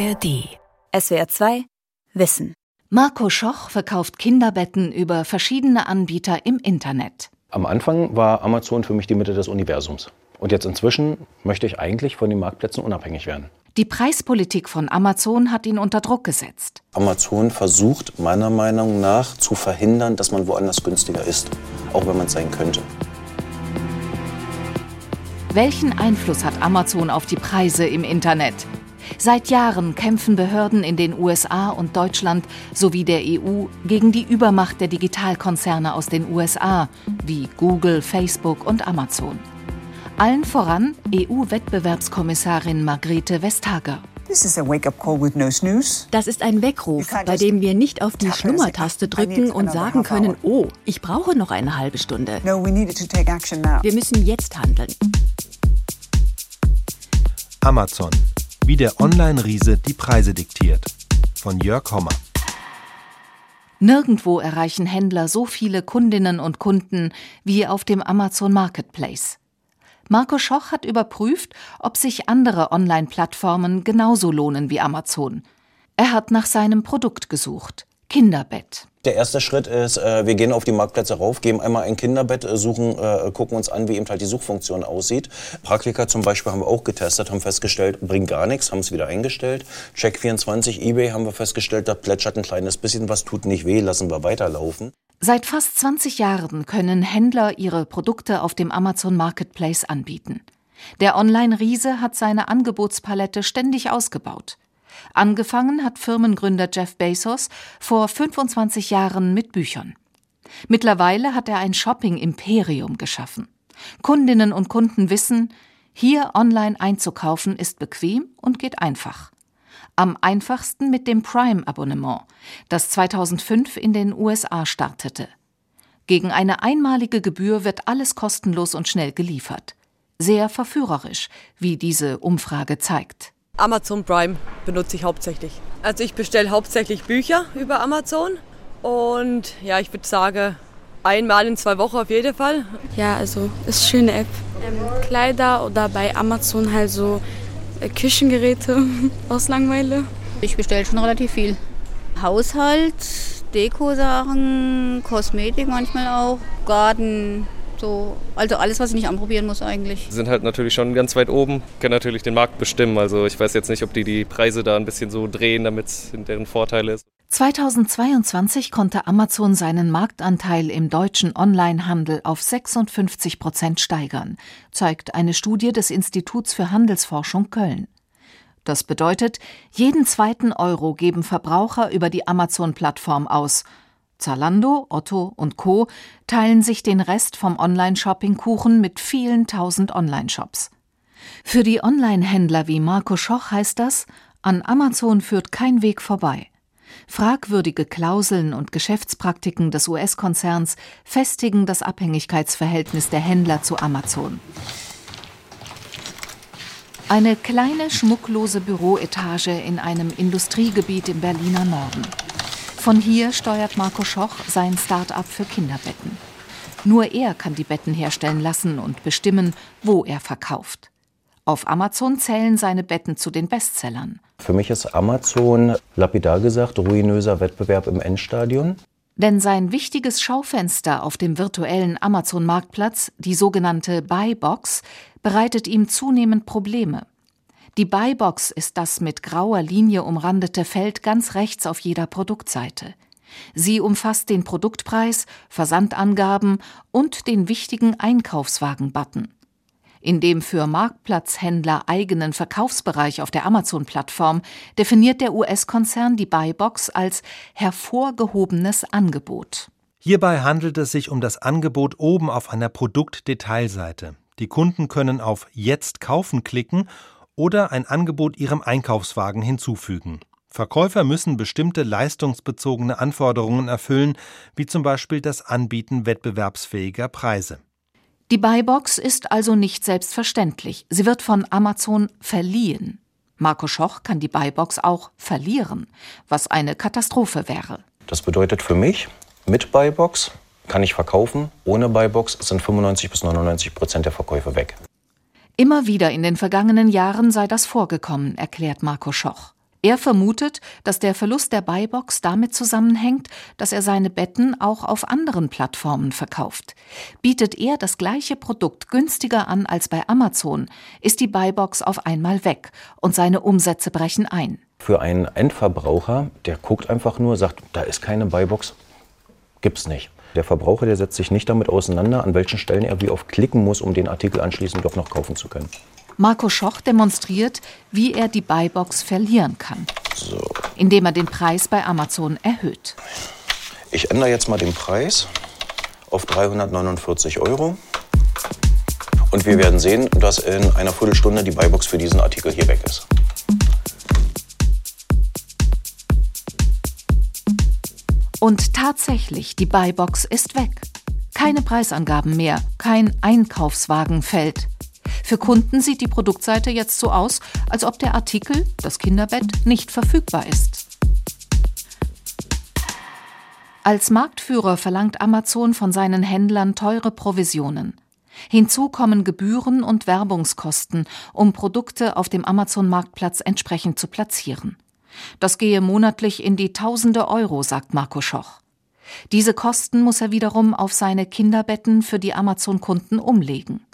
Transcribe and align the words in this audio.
ARD. 0.00 0.48
SWR 0.98 1.28
2 1.28 1.64
Wissen. 2.14 2.54
Marco 2.88 3.28
Schoch 3.28 3.68
verkauft 3.68 4.18
Kinderbetten 4.18 4.92
über 4.92 5.26
verschiedene 5.26 5.86
Anbieter 5.88 6.46
im 6.46 6.58
Internet. 6.58 7.28
Am 7.50 7.66
Anfang 7.66 8.16
war 8.16 8.40
Amazon 8.42 8.82
für 8.82 8.94
mich 8.94 9.06
die 9.06 9.14
Mitte 9.14 9.34
des 9.34 9.46
Universums. 9.46 10.10
Und 10.38 10.52
jetzt 10.52 10.64
inzwischen 10.64 11.18
möchte 11.44 11.66
ich 11.66 11.78
eigentlich 11.78 12.16
von 12.16 12.30
den 12.30 12.38
Marktplätzen 12.38 12.82
unabhängig 12.82 13.26
werden. 13.26 13.50
Die 13.76 13.84
Preispolitik 13.84 14.70
von 14.70 14.90
Amazon 14.90 15.52
hat 15.52 15.66
ihn 15.66 15.78
unter 15.78 16.00
Druck 16.00 16.24
gesetzt. 16.24 16.80
Amazon 16.94 17.50
versucht 17.50 18.18
meiner 18.18 18.48
Meinung 18.48 19.02
nach 19.02 19.36
zu 19.36 19.54
verhindern, 19.54 20.16
dass 20.16 20.32
man 20.32 20.46
woanders 20.46 20.82
günstiger 20.82 21.24
ist, 21.24 21.50
auch 21.92 22.06
wenn 22.06 22.16
man 22.16 22.26
es 22.26 22.32
sein 22.32 22.50
könnte. 22.50 22.80
Welchen 25.52 25.98
Einfluss 25.98 26.42
hat 26.42 26.54
Amazon 26.62 27.10
auf 27.10 27.26
die 27.26 27.36
Preise 27.36 27.84
im 27.84 28.04
Internet? 28.04 28.54
Seit 29.18 29.48
Jahren 29.48 29.94
kämpfen 29.94 30.36
Behörden 30.36 30.82
in 30.82 30.96
den 30.96 31.18
USA 31.18 31.70
und 31.70 31.96
Deutschland 31.96 32.44
sowie 32.74 33.04
der 33.04 33.20
EU 33.20 33.66
gegen 33.84 34.12
die 34.12 34.22
Übermacht 34.22 34.80
der 34.80 34.88
Digitalkonzerne 34.88 35.94
aus 35.94 36.06
den 36.06 36.32
USA 36.32 36.88
wie 37.24 37.48
Google, 37.56 38.02
Facebook 38.02 38.66
und 38.66 38.86
Amazon. 38.86 39.38
Allen 40.16 40.44
voran 40.44 40.94
EU-Wettbewerbskommissarin 41.14 42.84
Margrethe 42.84 43.40
Vestager. 43.40 44.00
Das 44.28 44.44
ist 44.44 46.42
ein 46.42 46.62
Weckruf, 46.62 47.08
bei 47.26 47.36
dem 47.36 47.60
wir 47.60 47.74
nicht 47.74 48.00
auf 48.00 48.16
die 48.16 48.30
Schlummertaste 48.30 49.08
drücken 49.08 49.50
und 49.50 49.72
sagen 49.72 50.04
können, 50.04 50.36
oh, 50.42 50.68
ich 50.84 51.00
brauche 51.02 51.36
noch 51.36 51.50
eine 51.50 51.76
halbe 51.76 51.98
Stunde. 51.98 52.40
Wir 52.44 53.92
müssen 53.92 54.24
jetzt 54.24 54.56
handeln. 54.56 54.94
Amazon. 57.62 58.10
Wie 58.70 58.76
der 58.76 59.00
Online-Riese 59.00 59.78
die 59.78 59.94
Preise 59.94 60.32
diktiert. 60.32 60.84
Von 61.34 61.58
Jörg 61.58 61.90
Hommer. 61.90 62.12
Nirgendwo 63.80 64.38
erreichen 64.38 64.86
Händler 64.86 65.26
so 65.26 65.44
viele 65.44 65.82
Kundinnen 65.82 66.38
und 66.38 66.60
Kunden 66.60 67.12
wie 67.42 67.66
auf 67.66 67.84
dem 67.84 68.00
Amazon 68.00 68.52
Marketplace. 68.52 69.40
Marco 70.08 70.38
Schoch 70.38 70.70
hat 70.70 70.84
überprüft, 70.84 71.52
ob 71.80 71.96
sich 71.96 72.28
andere 72.28 72.70
Online-Plattformen 72.70 73.82
genauso 73.82 74.30
lohnen 74.30 74.70
wie 74.70 74.78
Amazon. 74.78 75.42
Er 75.96 76.12
hat 76.12 76.30
nach 76.30 76.46
seinem 76.46 76.84
Produkt 76.84 77.28
gesucht. 77.28 77.88
Kinderbett. 78.10 78.88
Der 79.04 79.14
erste 79.14 79.40
Schritt 79.40 79.68
ist, 79.68 79.96
äh, 79.96 80.26
wir 80.26 80.34
gehen 80.34 80.52
auf 80.52 80.64
die 80.64 80.72
Marktplätze 80.72 81.14
rauf, 81.14 81.40
geben 81.40 81.60
einmal 81.60 81.84
ein 81.84 81.94
Kinderbett, 81.94 82.44
äh, 82.44 82.56
suchen, 82.56 82.98
äh, 82.98 83.30
gucken 83.30 83.56
uns 83.56 83.68
an, 83.68 83.86
wie 83.86 83.96
eben 83.96 84.06
halt 84.08 84.20
die 84.20 84.26
Suchfunktion 84.26 84.82
aussieht. 84.82 85.28
Praktika 85.62 86.08
zum 86.08 86.22
Beispiel 86.22 86.50
haben 86.50 86.60
wir 86.60 86.66
auch 86.66 86.82
getestet, 86.82 87.30
haben 87.30 87.40
festgestellt, 87.40 88.00
bringt 88.00 88.28
gar 88.28 88.48
nichts, 88.48 88.72
haben 88.72 88.80
es 88.80 88.90
wieder 88.90 89.06
eingestellt. 89.06 89.64
Check24, 89.96 90.80
Ebay 90.80 91.10
haben 91.10 91.24
wir 91.24 91.30
festgestellt, 91.30 91.86
da 91.86 91.94
plätschert 91.94 92.36
ein 92.36 92.42
kleines 92.42 92.78
bisschen 92.78 93.08
was, 93.08 93.24
tut 93.24 93.44
nicht 93.44 93.64
weh, 93.64 93.78
lassen 93.78 94.10
wir 94.10 94.24
weiterlaufen. 94.24 94.92
Seit 95.20 95.46
fast 95.46 95.78
20 95.78 96.18
Jahren 96.18 96.66
können 96.66 97.02
Händler 97.02 97.58
ihre 97.58 97.86
Produkte 97.86 98.42
auf 98.42 98.56
dem 98.56 98.72
Amazon 98.72 99.14
Marketplace 99.14 99.84
anbieten. 99.84 100.40
Der 100.98 101.16
Online-Riese 101.16 102.00
hat 102.00 102.16
seine 102.16 102.48
Angebotspalette 102.48 103.44
ständig 103.44 103.92
ausgebaut. 103.92 104.56
Angefangen 105.14 105.84
hat 105.84 105.98
Firmengründer 105.98 106.68
Jeff 106.72 106.96
Bezos 106.96 107.48
vor 107.80 108.08
25 108.08 108.90
Jahren 108.90 109.34
mit 109.34 109.52
Büchern. 109.52 109.94
Mittlerweile 110.68 111.34
hat 111.34 111.48
er 111.48 111.58
ein 111.58 111.74
Shopping-Imperium 111.74 112.96
geschaffen. 112.98 113.48
Kundinnen 114.02 114.52
und 114.52 114.68
Kunden 114.68 115.10
wissen, 115.10 115.52
hier 115.92 116.30
online 116.34 116.80
einzukaufen 116.80 117.56
ist 117.56 117.78
bequem 117.78 118.28
und 118.36 118.58
geht 118.58 118.80
einfach. 118.80 119.30
Am 119.96 120.16
einfachsten 120.20 120.90
mit 120.90 121.06
dem 121.06 121.22
Prime-Abonnement, 121.22 122.22
das 122.68 122.90
2005 122.90 123.76
in 123.76 123.92
den 123.92 124.14
USA 124.14 124.66
startete. 124.66 125.28
Gegen 126.06 126.30
eine 126.32 126.62
einmalige 126.62 127.20
Gebühr 127.20 127.64
wird 127.64 127.86
alles 127.86 128.14
kostenlos 128.14 128.74
und 128.74 128.88
schnell 128.88 129.12
geliefert. 129.12 129.76
Sehr 130.18 130.48
verführerisch, 130.48 131.28
wie 131.58 131.76
diese 131.76 132.18
Umfrage 132.18 132.78
zeigt. 132.78 133.32
Amazon 133.60 134.04
Prime 134.04 134.36
benutze 134.64 134.96
ich 134.96 135.04
hauptsächlich. 135.04 135.52
Also 135.82 136.02
ich 136.02 136.14
bestelle 136.14 136.50
hauptsächlich 136.50 137.04
Bücher 137.04 137.44
über 137.54 137.80
Amazon 137.80 138.32
und 138.82 139.52
ja, 139.62 139.78
ich 139.78 139.92
würde 139.92 140.08
sagen, 140.08 140.56
einmal 141.02 141.46
in 141.46 141.58
zwei 141.58 141.76
Wochen 141.76 141.96
auf 141.98 142.08
jeden 142.08 142.34
Fall. 142.34 142.64
Ja, 142.96 143.16
also 143.16 143.50
ist 143.66 143.82
eine 143.82 143.90
schöne 143.90 144.12
App. 144.20 144.26
Ähm, 144.66 144.78
Kleider 145.02 145.66
oder 145.66 145.90
bei 145.90 146.16
Amazon 146.16 146.72
halt 146.72 146.90
so 146.90 147.20
Küchengeräte 147.94 148.82
aus 149.28 149.48
Langweile. 149.48 150.04
Ich 150.40 150.56
bestelle 150.56 150.86
schon 150.86 150.98
relativ 150.98 151.32
viel. 151.32 151.56
Haushalt, 152.22 152.94
Dekosachen, 153.52 155.02
Kosmetik 155.06 155.68
manchmal 155.68 156.08
auch, 156.08 156.38
Garten, 156.64 157.46
so, 157.80 158.16
also 158.36 158.56
alles, 158.56 158.78
was 158.78 158.90
ich 158.90 158.96
nicht 158.96 159.08
anprobieren 159.08 159.46
muss 159.46 159.62
eigentlich. 159.62 160.06
Sie 160.08 160.16
sind 160.16 160.28
halt 160.28 160.42
natürlich 160.42 160.74
schon 160.74 160.94
ganz 160.94 161.16
weit 161.16 161.28
oben, 161.28 161.62
können 161.80 161.92
natürlich 161.92 162.22
den 162.22 162.34
Markt 162.34 162.58
bestimmen. 162.58 162.98
Also 162.98 163.26
ich 163.26 163.40
weiß 163.40 163.54
jetzt 163.54 163.68
nicht, 163.68 163.82
ob 163.82 163.92
die 163.92 164.04
die 164.04 164.24
Preise 164.24 164.62
da 164.62 164.76
ein 164.76 164.84
bisschen 164.84 165.10
so 165.10 165.26
drehen, 165.26 165.64
damit 165.64 165.86
es 165.86 166.12
in 166.12 166.24
deren 166.24 166.46
Vorteil 166.46 166.88
ist. 166.88 167.06
2022 167.30 168.72
konnte 168.72 169.06
Amazon 169.06 169.54
seinen 169.54 169.90
Marktanteil 169.90 170.68
im 170.68 170.90
deutschen 170.90 171.36
Onlinehandel 171.36 172.20
auf 172.24 172.42
56 172.42 173.38
Prozent 173.38 173.78
steigern, 173.78 174.36
zeigt 174.72 175.14
eine 175.14 175.32
Studie 175.32 175.72
des 175.72 175.90
Instituts 175.90 176.52
für 176.52 176.72
Handelsforschung 176.72 177.50
Köln. 177.50 177.86
Das 178.64 178.84
bedeutet, 178.84 179.38
jeden 179.70 180.04
zweiten 180.04 180.52
Euro 180.52 180.94
geben 180.94 181.22
Verbraucher 181.22 181.92
über 181.92 182.10
die 182.10 182.26
Amazon-Plattform 182.26 183.26
aus. 183.26 183.64
Zalando, 184.20 184.86
Otto 184.88 185.32
und 185.36 185.56
Co. 185.56 185.88
teilen 186.26 186.62
sich 186.62 186.82
den 186.82 187.00
Rest 187.00 187.36
vom 187.36 187.58
Online-Shopping-Kuchen 187.58 188.80
mit 188.80 189.00
vielen 189.00 189.46
tausend 189.46 189.92
Online-Shops. 189.92 190.70
Für 191.44 191.62
die 191.62 191.82
Online-Händler 191.82 192.66
wie 192.66 192.80
Marco 192.80 193.16
Schoch 193.16 193.50
heißt 193.50 193.78
das, 193.78 194.06
an 194.42 194.62
Amazon 194.62 195.20
führt 195.20 195.52
kein 195.52 195.82
Weg 195.82 196.00
vorbei. 196.00 196.46
Fragwürdige 197.06 197.84
Klauseln 197.84 198.54
und 198.54 198.72
Geschäftspraktiken 198.72 199.70
des 199.70 199.88
US-Konzerns 199.88 200.76
festigen 201.04 201.66
das 201.66 201.82
Abhängigkeitsverhältnis 201.82 203.10
der 203.10 203.20
Händler 203.20 203.62
zu 203.62 203.78
Amazon. 203.78 204.40
Eine 207.08 207.34
kleine, 207.34 207.90
schmucklose 207.90 208.60
Büroetage 208.60 209.50
in 209.50 209.78
einem 209.80 210.12
Industriegebiet 210.16 211.08
im 211.08 211.20
Berliner 211.20 211.64
Norden. 211.64 212.02
Von 212.80 212.98
hier 212.98 213.32
steuert 213.32 213.76
Marco 213.76 214.04
Schoch 214.04 214.36
sein 214.48 214.78
Start-up 214.78 215.26
für 215.26 215.44
Kinderbetten. 215.44 216.16
Nur 216.86 217.12
er 217.12 217.34
kann 217.34 217.54
die 217.54 217.62
Betten 217.62 217.92
herstellen 217.92 218.40
lassen 218.40 218.78
und 218.78 219.04
bestimmen, 219.04 219.52
wo 219.82 220.02
er 220.02 220.18
verkauft. 220.18 220.90
Auf 221.44 221.68
Amazon 221.68 222.18
zählen 222.18 222.56
seine 222.56 222.82
Betten 222.82 223.18
zu 223.18 223.30
den 223.30 223.48
Bestsellern. 223.48 224.18
Für 224.38 224.54
mich 224.54 224.70
ist 224.70 224.94
Amazon, 224.94 225.76
lapidar 225.94 226.40
gesagt, 226.40 226.78
ruinöser 226.78 227.38
Wettbewerb 227.40 227.86
im 227.86 228.00
Endstadion. 228.00 228.76
Denn 229.14 229.40
sein 229.40 229.72
wichtiges 229.72 230.22
Schaufenster 230.22 231.02
auf 231.02 231.18
dem 231.18 231.36
virtuellen 231.36 232.00
Amazon-Marktplatz, 232.00 233.12
die 233.18 233.34
sogenannte 233.34 234.00
Buybox, 234.00 234.80
bereitet 235.22 235.68
ihm 235.68 235.86
zunehmend 235.86 236.46
Probleme. 236.46 237.06
Die 237.78 237.84
Buybox 237.84 238.50
ist 238.50 238.76
das 238.76 239.00
mit 239.00 239.22
grauer 239.22 239.62
Linie 239.62 240.02
umrandete 240.02 240.64
Feld 240.64 241.02
ganz 241.02 241.34
rechts 241.34 241.66
auf 241.66 241.78
jeder 241.80 242.06
Produktseite. 242.06 242.94
Sie 243.54 243.80
umfasst 243.80 244.28
den 244.28 244.42
Produktpreis, 244.42 245.26
Versandangaben 245.48 246.58
und 246.90 247.28
den 247.28 247.48
wichtigen 247.48 247.98
Einkaufswagen-Button. 247.98 249.28
In 250.02 250.20
dem 250.20 250.40
für 250.40 250.66
Marktplatzhändler 250.66 251.82
eigenen 251.86 252.32
Verkaufsbereich 252.32 253.20
auf 253.20 253.30
der 253.30 253.44
Amazon-Plattform 253.44 254.40
definiert 254.78 255.20
der 255.20 255.34
US-Konzern 255.34 256.16
die 256.16 256.26
Buybox 256.26 256.88
als 256.88 257.22
hervorgehobenes 257.54 258.84
Angebot. 258.92 259.70
Hierbei 259.98 260.40
handelt 260.40 260.78
es 260.78 260.90
sich 260.90 261.10
um 261.10 261.20
das 261.20 261.36
Angebot 261.36 261.96
oben 261.98 262.30
auf 262.30 262.50
einer 262.50 262.70
Produktdetailseite. 262.70 264.16
Die 264.38 264.48
Kunden 264.48 264.88
können 264.88 265.20
auf 265.20 265.46
Jetzt 265.52 266.00
kaufen 266.00 266.42
klicken 266.42 266.88
oder 267.40 267.72
ein 267.72 267.86
Angebot 267.86 268.36
ihrem 268.36 268.60
Einkaufswagen 268.60 269.40
hinzufügen. 269.40 270.20
Verkäufer 270.46 271.04
müssen 271.04 271.38
bestimmte 271.38 271.84
leistungsbezogene 271.84 272.98
Anforderungen 272.98 273.68
erfüllen, 273.68 274.18
wie 274.56 274.66
zum 274.66 274.82
Beispiel 274.82 275.22
das 275.22 275.40
Anbieten 275.40 276.04
wettbewerbsfähiger 276.04 277.08
Preise. 277.08 277.58
Die 278.30 278.36
Buybox 278.36 278.98
ist 278.98 279.32
also 279.32 279.54
nicht 279.54 279.86
selbstverständlich. 279.86 280.84
Sie 280.90 281.06
wird 281.06 281.22
von 281.22 281.46
Amazon 281.48 282.10
verliehen. 282.20 282.98
Marco 283.38 283.68
Schoch 283.68 284.02
kann 284.02 284.20
die 284.20 284.28
Buybox 284.28 284.78
auch 284.78 285.10
verlieren, 285.16 285.86
was 286.28 286.46
eine 286.46 286.74
Katastrophe 286.74 287.48
wäre. 287.48 287.82
Das 288.06 288.20
bedeutet 288.20 288.60
für 288.60 288.74
mich, 288.74 289.08
mit 289.46 289.72
Buybox 289.72 290.32
kann 290.68 290.82
ich 290.82 290.92
verkaufen, 290.92 291.50
ohne 291.64 291.88
Buybox 291.88 292.36
sind 292.40 292.60
95 292.60 293.10
bis 293.10 293.24
99 293.24 293.74
Prozent 293.74 294.04
der 294.04 294.12
Verkäufe 294.12 294.54
weg. 294.56 294.76
Immer 295.60 295.86
wieder 295.86 296.10
in 296.10 296.22
den 296.22 296.38
vergangenen 296.38 296.88
Jahren 296.88 297.30
sei 297.30 297.46
das 297.46 297.66
vorgekommen, 297.66 298.34
erklärt 298.38 298.82
Marco 298.82 299.12
Schoch. 299.12 299.52
Er 299.82 299.98
vermutet, 299.98 300.62
dass 300.84 301.00
der 301.00 301.14
Verlust 301.14 301.52
der 301.52 301.60
Buybox 301.60 302.22
damit 302.22 302.54
zusammenhängt, 302.54 303.28
dass 303.58 303.74
er 303.74 303.82
seine 303.82 304.08
Betten 304.08 304.58
auch 304.58 304.84
auf 304.84 305.06
anderen 305.06 305.50
Plattformen 305.50 306.12
verkauft. 306.12 306.74
Bietet 307.20 307.58
er 307.58 307.76
das 307.76 307.98
gleiche 307.98 308.36
Produkt 308.36 308.88
günstiger 308.88 309.48
an 309.48 309.66
als 309.66 309.90
bei 309.90 310.00
Amazon, 310.08 310.66
ist 311.02 311.20
die 311.20 311.28
Buybox 311.28 311.82
auf 311.82 312.06
einmal 312.06 312.42
weg 312.46 312.72
und 312.98 313.14
seine 313.14 313.40
Umsätze 313.40 313.90
brechen 313.90 314.24
ein. 314.24 314.60
Für 314.78 315.02
einen 315.02 315.26
Endverbraucher, 315.26 316.30
der 316.46 316.56
guckt 316.56 316.88
einfach 316.88 317.18
nur, 317.18 317.36
sagt, 317.36 317.62
da 317.74 317.82
ist 317.82 318.00
keine 318.00 318.24
Buybox, 318.24 318.72
gibt's 319.60 319.86
nicht. 319.86 320.10
Der 320.34 320.44
Verbraucher, 320.44 320.86
der 320.86 320.96
setzt 320.96 321.16
sich 321.16 321.30
nicht 321.30 321.48
damit 321.48 321.68
auseinander, 321.68 322.24
an 322.24 322.34
welchen 322.34 322.58
Stellen 322.58 322.84
er 322.84 323.00
wie 323.00 323.10
oft 323.10 323.28
klicken 323.28 323.64
muss, 323.64 323.80
um 323.80 323.94
den 323.94 324.08
Artikel 324.08 324.40
anschließend 324.40 324.84
doch 324.84 324.96
noch 324.96 325.10
kaufen 325.10 325.36
zu 325.36 325.48
können. 325.48 325.68
Marco 326.16 326.48
Schoch 326.48 326.80
demonstriert, 326.80 327.60
wie 327.90 328.12
er 328.12 328.28
die 328.28 328.42
Buybox 328.42 329.02
verlieren 329.02 329.56
kann. 329.58 329.86
So. 330.14 330.38
Indem 330.76 331.06
er 331.06 331.12
den 331.12 331.26
Preis 331.26 331.66
bei 331.66 331.84
Amazon 331.84 332.38
erhöht. 332.42 332.94
Ich 333.90 334.10
ändere 334.10 334.28
jetzt 334.28 334.48
mal 334.48 334.58
den 334.58 334.72
Preis 334.72 335.26
auf 336.10 336.26
349 336.26 337.40
Euro. 337.40 337.76
Und 339.30 339.46
wir 339.46 339.58
werden 339.58 339.78
sehen, 339.78 340.10
dass 340.10 340.38
in 340.38 340.70
einer 340.76 340.92
Viertelstunde 340.92 341.42
die 341.42 341.52
Buybox 341.52 341.86
für 341.86 341.98
diesen 341.98 342.20
Artikel 342.20 342.52
hier 342.52 342.68
weg 342.68 342.80
ist. 342.84 343.06
Und 348.40 348.72
tatsächlich, 348.72 349.54
die 349.54 349.66
Buybox 349.66 350.24
ist 350.24 350.54
weg. 350.54 350.80
Keine 351.34 351.60
Preisangaben 351.60 352.36
mehr, 352.36 352.62
kein 352.78 353.14
Einkaufswagenfeld. 353.20 354.66
Für 355.22 355.36
Kunden 355.36 355.82
sieht 355.82 356.00
die 356.00 356.08
Produktseite 356.08 356.70
jetzt 356.70 356.98
so 356.98 357.12
aus, 357.12 357.40
als 357.68 357.84
ob 357.84 357.98
der 357.98 358.14
Artikel, 358.14 358.66
das 358.78 358.98
Kinderbett, 358.98 359.66
nicht 359.66 359.90
verfügbar 359.90 360.46
ist. 360.46 360.98
Als 363.84 364.10
Marktführer 364.10 364.78
verlangt 364.78 365.20
Amazon 365.20 365.74
von 365.74 365.92
seinen 365.92 366.22
Händlern 366.22 366.74
teure 366.74 367.10
Provisionen. 367.10 367.94
Hinzu 368.48 368.88
kommen 368.88 369.22
Gebühren 369.22 369.82
und 369.82 370.06
Werbungskosten, 370.06 371.04
um 371.34 371.52
Produkte 371.52 372.16
auf 372.16 372.30
dem 372.30 372.46
Amazon-Marktplatz 372.46 373.40
entsprechend 373.44 373.98
zu 373.98 374.06
platzieren. 374.06 374.76
Das 375.38 375.58
gehe 375.58 375.80
monatlich 375.80 376.42
in 376.42 376.56
die 376.56 376.72
Tausende 376.72 377.28
Euro, 377.28 377.62
sagt 377.62 377.94
Marco 377.94 378.20
Schoch. 378.20 378.60
Diese 379.32 379.54
Kosten 379.54 380.02
muss 380.02 380.20
er 380.20 380.30
wiederum 380.30 380.74
auf 380.74 380.92
seine 380.92 381.26
Kinderbetten 381.26 382.02
für 382.02 382.18
die 382.18 382.34
Amazon-Kunden 382.34 383.18
umlegen. 383.18 383.84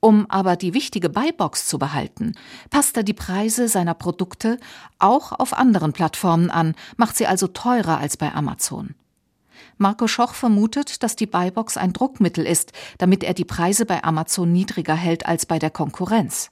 Um 0.00 0.26
aber 0.28 0.56
die 0.56 0.74
wichtige 0.74 1.08
Buybox 1.08 1.66
zu 1.66 1.78
behalten, 1.78 2.34
passt 2.70 2.96
er 2.96 3.02
die 3.02 3.14
Preise 3.14 3.68
seiner 3.68 3.94
Produkte 3.94 4.58
auch 4.98 5.32
auf 5.32 5.52
anderen 5.52 5.92
Plattformen 5.92 6.50
an, 6.50 6.74
macht 6.96 7.16
sie 7.16 7.26
also 7.26 7.46
teurer 7.48 7.98
als 7.98 8.16
bei 8.16 8.32
Amazon. 8.32 8.94
Marco 9.78 10.06
Schoch 10.06 10.34
vermutet, 10.34 11.02
dass 11.02 11.16
die 11.16 11.26
Buybox 11.26 11.76
ein 11.76 11.92
Druckmittel 11.92 12.46
ist, 12.46 12.72
damit 12.98 13.24
er 13.24 13.34
die 13.34 13.44
Preise 13.44 13.84
bei 13.84 14.04
Amazon 14.04 14.52
niedriger 14.52 14.94
hält 14.94 15.26
als 15.26 15.46
bei 15.46 15.58
der 15.58 15.70
Konkurrenz. 15.70 16.50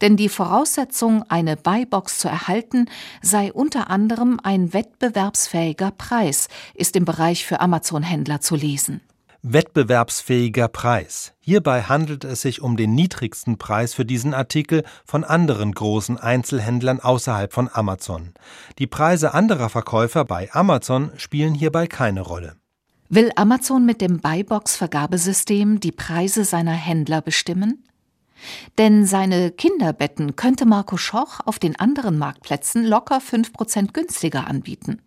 Denn 0.00 0.16
die 0.16 0.28
Voraussetzung, 0.28 1.24
eine 1.28 1.56
Buybox 1.56 2.18
zu 2.18 2.28
erhalten, 2.28 2.86
sei 3.22 3.52
unter 3.52 3.90
anderem 3.90 4.40
ein 4.42 4.72
wettbewerbsfähiger 4.72 5.90
Preis, 5.90 6.48
ist 6.74 6.96
im 6.96 7.04
Bereich 7.04 7.44
für 7.46 7.60
Amazon-Händler 7.60 8.40
zu 8.40 8.56
lesen 8.56 9.00
wettbewerbsfähiger 9.42 10.68
Preis. 10.68 11.32
Hierbei 11.40 11.82
handelt 11.82 12.24
es 12.24 12.42
sich 12.42 12.60
um 12.60 12.76
den 12.76 12.94
niedrigsten 12.94 13.58
Preis 13.58 13.94
für 13.94 14.04
diesen 14.04 14.34
Artikel 14.34 14.84
von 15.04 15.24
anderen 15.24 15.72
großen 15.72 16.18
Einzelhändlern 16.18 17.00
außerhalb 17.00 17.52
von 17.52 17.70
Amazon. 17.72 18.34
Die 18.78 18.86
Preise 18.86 19.34
anderer 19.34 19.68
Verkäufer 19.68 20.24
bei 20.24 20.52
Amazon 20.52 21.12
spielen 21.16 21.54
hierbei 21.54 21.86
keine 21.86 22.20
Rolle. 22.20 22.56
Will 23.08 23.30
Amazon 23.36 23.86
mit 23.86 24.02
dem 24.02 24.20
Buybox-Vergabesystem 24.20 25.80
die 25.80 25.92
Preise 25.92 26.44
seiner 26.44 26.72
Händler 26.72 27.22
bestimmen? 27.22 27.84
Denn 28.78 29.06
seine 29.06 29.50
Kinderbetten 29.50 30.36
könnte 30.36 30.66
Marco 30.66 30.96
Schoch 30.96 31.40
auf 31.44 31.58
den 31.58 31.78
anderen 31.78 32.18
Marktplätzen 32.18 32.84
locker 32.84 33.18
5% 33.18 33.92
günstiger 33.92 34.46
anbieten. 34.46 35.00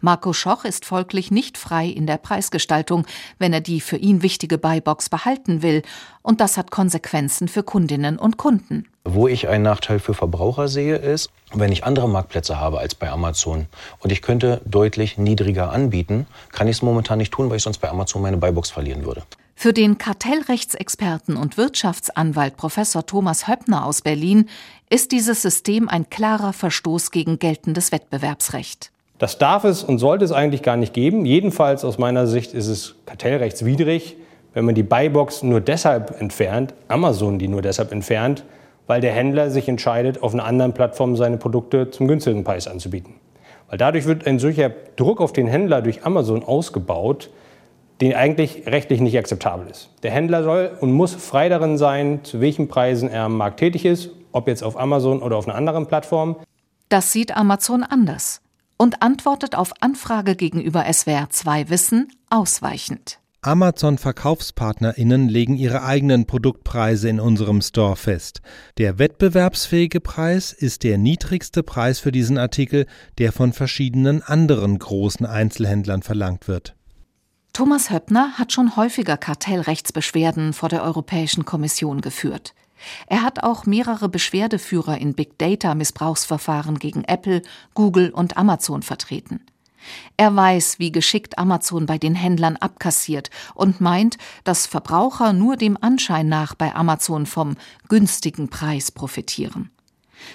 Marco 0.00 0.32
Schoch 0.32 0.64
ist 0.64 0.84
folglich 0.84 1.30
nicht 1.30 1.58
frei 1.58 1.86
in 1.86 2.06
der 2.06 2.18
Preisgestaltung, 2.18 3.06
wenn 3.38 3.52
er 3.52 3.60
die 3.60 3.80
für 3.80 3.96
ihn 3.96 4.22
wichtige 4.22 4.58
Buybox 4.58 5.08
behalten 5.08 5.62
will, 5.62 5.82
und 6.22 6.40
das 6.40 6.56
hat 6.56 6.70
Konsequenzen 6.70 7.48
für 7.48 7.62
Kundinnen 7.62 8.18
und 8.18 8.36
Kunden. 8.36 8.86
Wo 9.04 9.28
ich 9.28 9.48
einen 9.48 9.64
Nachteil 9.64 9.98
für 9.98 10.12
Verbraucher 10.12 10.68
sehe, 10.68 10.96
ist, 10.96 11.30
wenn 11.54 11.72
ich 11.72 11.84
andere 11.84 12.08
Marktplätze 12.08 12.60
habe 12.60 12.78
als 12.78 12.94
bei 12.94 13.10
Amazon 13.10 13.66
und 14.00 14.12
ich 14.12 14.20
könnte 14.20 14.60
deutlich 14.66 15.16
niedriger 15.16 15.72
anbieten, 15.72 16.26
kann 16.52 16.68
ich 16.68 16.76
es 16.76 16.82
momentan 16.82 17.18
nicht 17.18 17.32
tun, 17.32 17.48
weil 17.48 17.56
ich 17.56 17.62
sonst 17.62 17.78
bei 17.78 17.88
Amazon 17.88 18.20
meine 18.20 18.36
Buybox 18.36 18.70
verlieren 18.70 19.06
würde. 19.06 19.22
Für 19.60 19.72
den 19.72 19.98
Kartellrechtsexperten 19.98 21.36
und 21.36 21.58
Wirtschaftsanwalt 21.58 22.56
Professor 22.56 23.04
Thomas 23.04 23.48
Höppner 23.48 23.86
aus 23.86 24.02
Berlin 24.02 24.48
ist 24.88 25.10
dieses 25.10 25.42
System 25.42 25.88
ein 25.88 26.08
klarer 26.08 26.52
Verstoß 26.52 27.10
gegen 27.10 27.40
geltendes 27.40 27.90
Wettbewerbsrecht. 27.90 28.92
Das 29.18 29.38
darf 29.38 29.64
es 29.64 29.82
und 29.82 29.98
sollte 29.98 30.24
es 30.24 30.30
eigentlich 30.30 30.62
gar 30.62 30.76
nicht 30.76 30.94
geben. 30.94 31.26
Jedenfalls 31.26 31.84
aus 31.84 31.98
meiner 31.98 32.28
Sicht 32.28 32.54
ist 32.54 32.68
es 32.68 32.94
kartellrechtswidrig, 33.06 34.16
wenn 34.54 34.64
man 34.64 34.76
die 34.76 34.84
Buybox 34.84 35.42
nur 35.42 35.60
deshalb 35.60 36.20
entfernt, 36.20 36.72
Amazon 36.86 37.40
die 37.40 37.48
nur 37.48 37.60
deshalb 37.60 37.90
entfernt, 37.90 38.44
weil 38.86 39.00
der 39.00 39.12
Händler 39.12 39.50
sich 39.50 39.68
entscheidet, 39.68 40.22
auf 40.22 40.34
einer 40.34 40.44
anderen 40.44 40.72
Plattform 40.72 41.16
seine 41.16 41.36
Produkte 41.36 41.90
zum 41.90 42.06
günstigeren 42.06 42.44
Preis 42.44 42.68
anzubieten. 42.68 43.14
Weil 43.68 43.78
dadurch 43.78 44.06
wird 44.06 44.24
ein 44.24 44.38
solcher 44.38 44.70
Druck 44.94 45.20
auf 45.20 45.32
den 45.32 45.48
Händler 45.48 45.82
durch 45.82 46.04
Amazon 46.04 46.44
ausgebaut, 46.44 47.30
den 48.00 48.14
eigentlich 48.14 48.66
rechtlich 48.66 49.00
nicht 49.00 49.18
akzeptabel 49.18 49.68
ist. 49.68 49.90
Der 50.02 50.10
Händler 50.10 50.42
soll 50.42 50.70
und 50.80 50.92
muss 50.92 51.14
frei 51.14 51.48
darin 51.48 51.78
sein, 51.78 52.20
zu 52.22 52.40
welchen 52.40 52.68
Preisen 52.68 53.08
er 53.08 53.24
am 53.24 53.36
Markt 53.36 53.58
tätig 53.58 53.84
ist, 53.84 54.10
ob 54.32 54.48
jetzt 54.48 54.62
auf 54.62 54.78
Amazon 54.78 55.22
oder 55.22 55.36
auf 55.36 55.48
einer 55.48 55.56
anderen 55.56 55.86
Plattform. 55.86 56.36
Das 56.88 57.12
sieht 57.12 57.36
Amazon 57.36 57.82
anders 57.82 58.40
und 58.76 59.02
antwortet 59.02 59.56
auf 59.56 59.72
Anfrage 59.80 60.36
gegenüber 60.36 60.84
SWR 60.90 61.28
2 61.30 61.68
Wissen 61.68 62.08
ausweichend. 62.30 63.18
Amazon-VerkaufspartnerInnen 63.40 65.28
legen 65.28 65.54
ihre 65.56 65.84
eigenen 65.84 66.26
Produktpreise 66.26 67.08
in 67.08 67.20
unserem 67.20 67.60
Store 67.62 67.94
fest. 67.94 68.40
Der 68.78 68.98
wettbewerbsfähige 68.98 70.00
Preis 70.00 70.52
ist 70.52 70.82
der 70.82 70.98
niedrigste 70.98 71.62
Preis 71.62 72.00
für 72.00 72.10
diesen 72.10 72.36
Artikel, 72.36 72.86
der 73.18 73.30
von 73.30 73.52
verschiedenen 73.52 74.22
anderen 74.22 74.78
großen 74.78 75.24
Einzelhändlern 75.24 76.02
verlangt 76.02 76.48
wird. 76.48 76.74
Thomas 77.52 77.90
Höppner 77.90 78.38
hat 78.38 78.52
schon 78.52 78.76
häufiger 78.76 79.16
Kartellrechtsbeschwerden 79.16 80.52
vor 80.52 80.68
der 80.68 80.82
Europäischen 80.82 81.44
Kommission 81.44 82.00
geführt. 82.00 82.54
Er 83.06 83.22
hat 83.22 83.42
auch 83.42 83.66
mehrere 83.66 84.08
Beschwerdeführer 84.08 84.98
in 84.98 85.14
Big 85.14 85.38
Data 85.38 85.74
Missbrauchsverfahren 85.74 86.78
gegen 86.78 87.04
Apple, 87.04 87.42
Google 87.74 88.10
und 88.10 88.36
Amazon 88.36 88.82
vertreten. 88.82 89.40
Er 90.16 90.34
weiß, 90.34 90.78
wie 90.78 90.92
geschickt 90.92 91.38
Amazon 91.38 91.86
bei 91.86 91.98
den 91.98 92.14
Händlern 92.14 92.56
abkassiert 92.56 93.30
und 93.54 93.80
meint, 93.80 94.18
dass 94.44 94.66
Verbraucher 94.66 95.32
nur 95.32 95.56
dem 95.56 95.78
Anschein 95.80 96.28
nach 96.28 96.54
bei 96.54 96.74
Amazon 96.74 97.26
vom 97.26 97.56
günstigen 97.88 98.48
Preis 98.48 98.90
profitieren. 98.90 99.70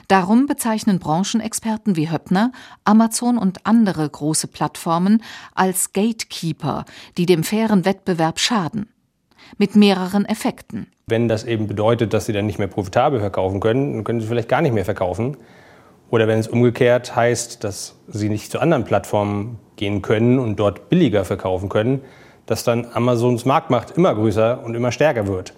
Darum 0.08 0.46
bezeichnen 0.46 1.00
Branchenexperten 1.00 1.96
wie 1.96 2.12
Höppner 2.12 2.52
Amazon 2.84 3.38
und 3.38 3.66
andere 3.66 4.10
große 4.10 4.48
Plattformen 4.48 5.24
als 5.56 5.94
Gatekeeper, 5.94 6.86
die 7.18 7.26
dem 7.26 7.44
fairen 7.44 7.86
Wettbewerb 7.86 8.40
schaden 8.40 8.90
mit 9.58 9.76
mehreren 9.76 10.26
Effekten. 10.26 10.88
Wenn 11.08 11.28
das 11.28 11.44
eben 11.44 11.68
bedeutet, 11.68 12.14
dass 12.14 12.26
sie 12.26 12.34
dann 12.34 12.46
nicht 12.46 12.60
mehr 12.60 12.68
profitabel 12.68 13.20
verkaufen 13.20 13.60
können, 13.60 13.94
dann 13.94 14.04
können 14.04 14.22
sie 14.22 14.28
vielleicht 14.28 14.50
gar 14.50 14.62
nicht 14.62 14.74
mehr 14.74 14.86
verkaufen. 14.86 15.38
Oder 16.10 16.28
wenn 16.28 16.40
es 16.40 16.48
umgekehrt 16.48 17.16
heißt, 17.16 17.64
dass 17.64 17.96
sie 18.08 18.30
nicht 18.30 18.52
zu 18.52 18.60
anderen 18.60 18.84
Plattformen 18.84 19.60
gehen 19.76 20.02
können 20.02 20.40
und 20.40 20.60
dort 20.60 20.90
billiger 20.90 21.26
verkaufen 21.26 21.70
können, 21.70 22.02
dass 22.46 22.64
dann 22.64 22.88
Amazons 22.94 23.46
Marktmacht 23.46 23.92
immer 23.92 24.14
größer 24.14 24.64
und 24.64 24.76
immer 24.76 24.92
stärker 24.92 25.28
wird. 25.28 25.54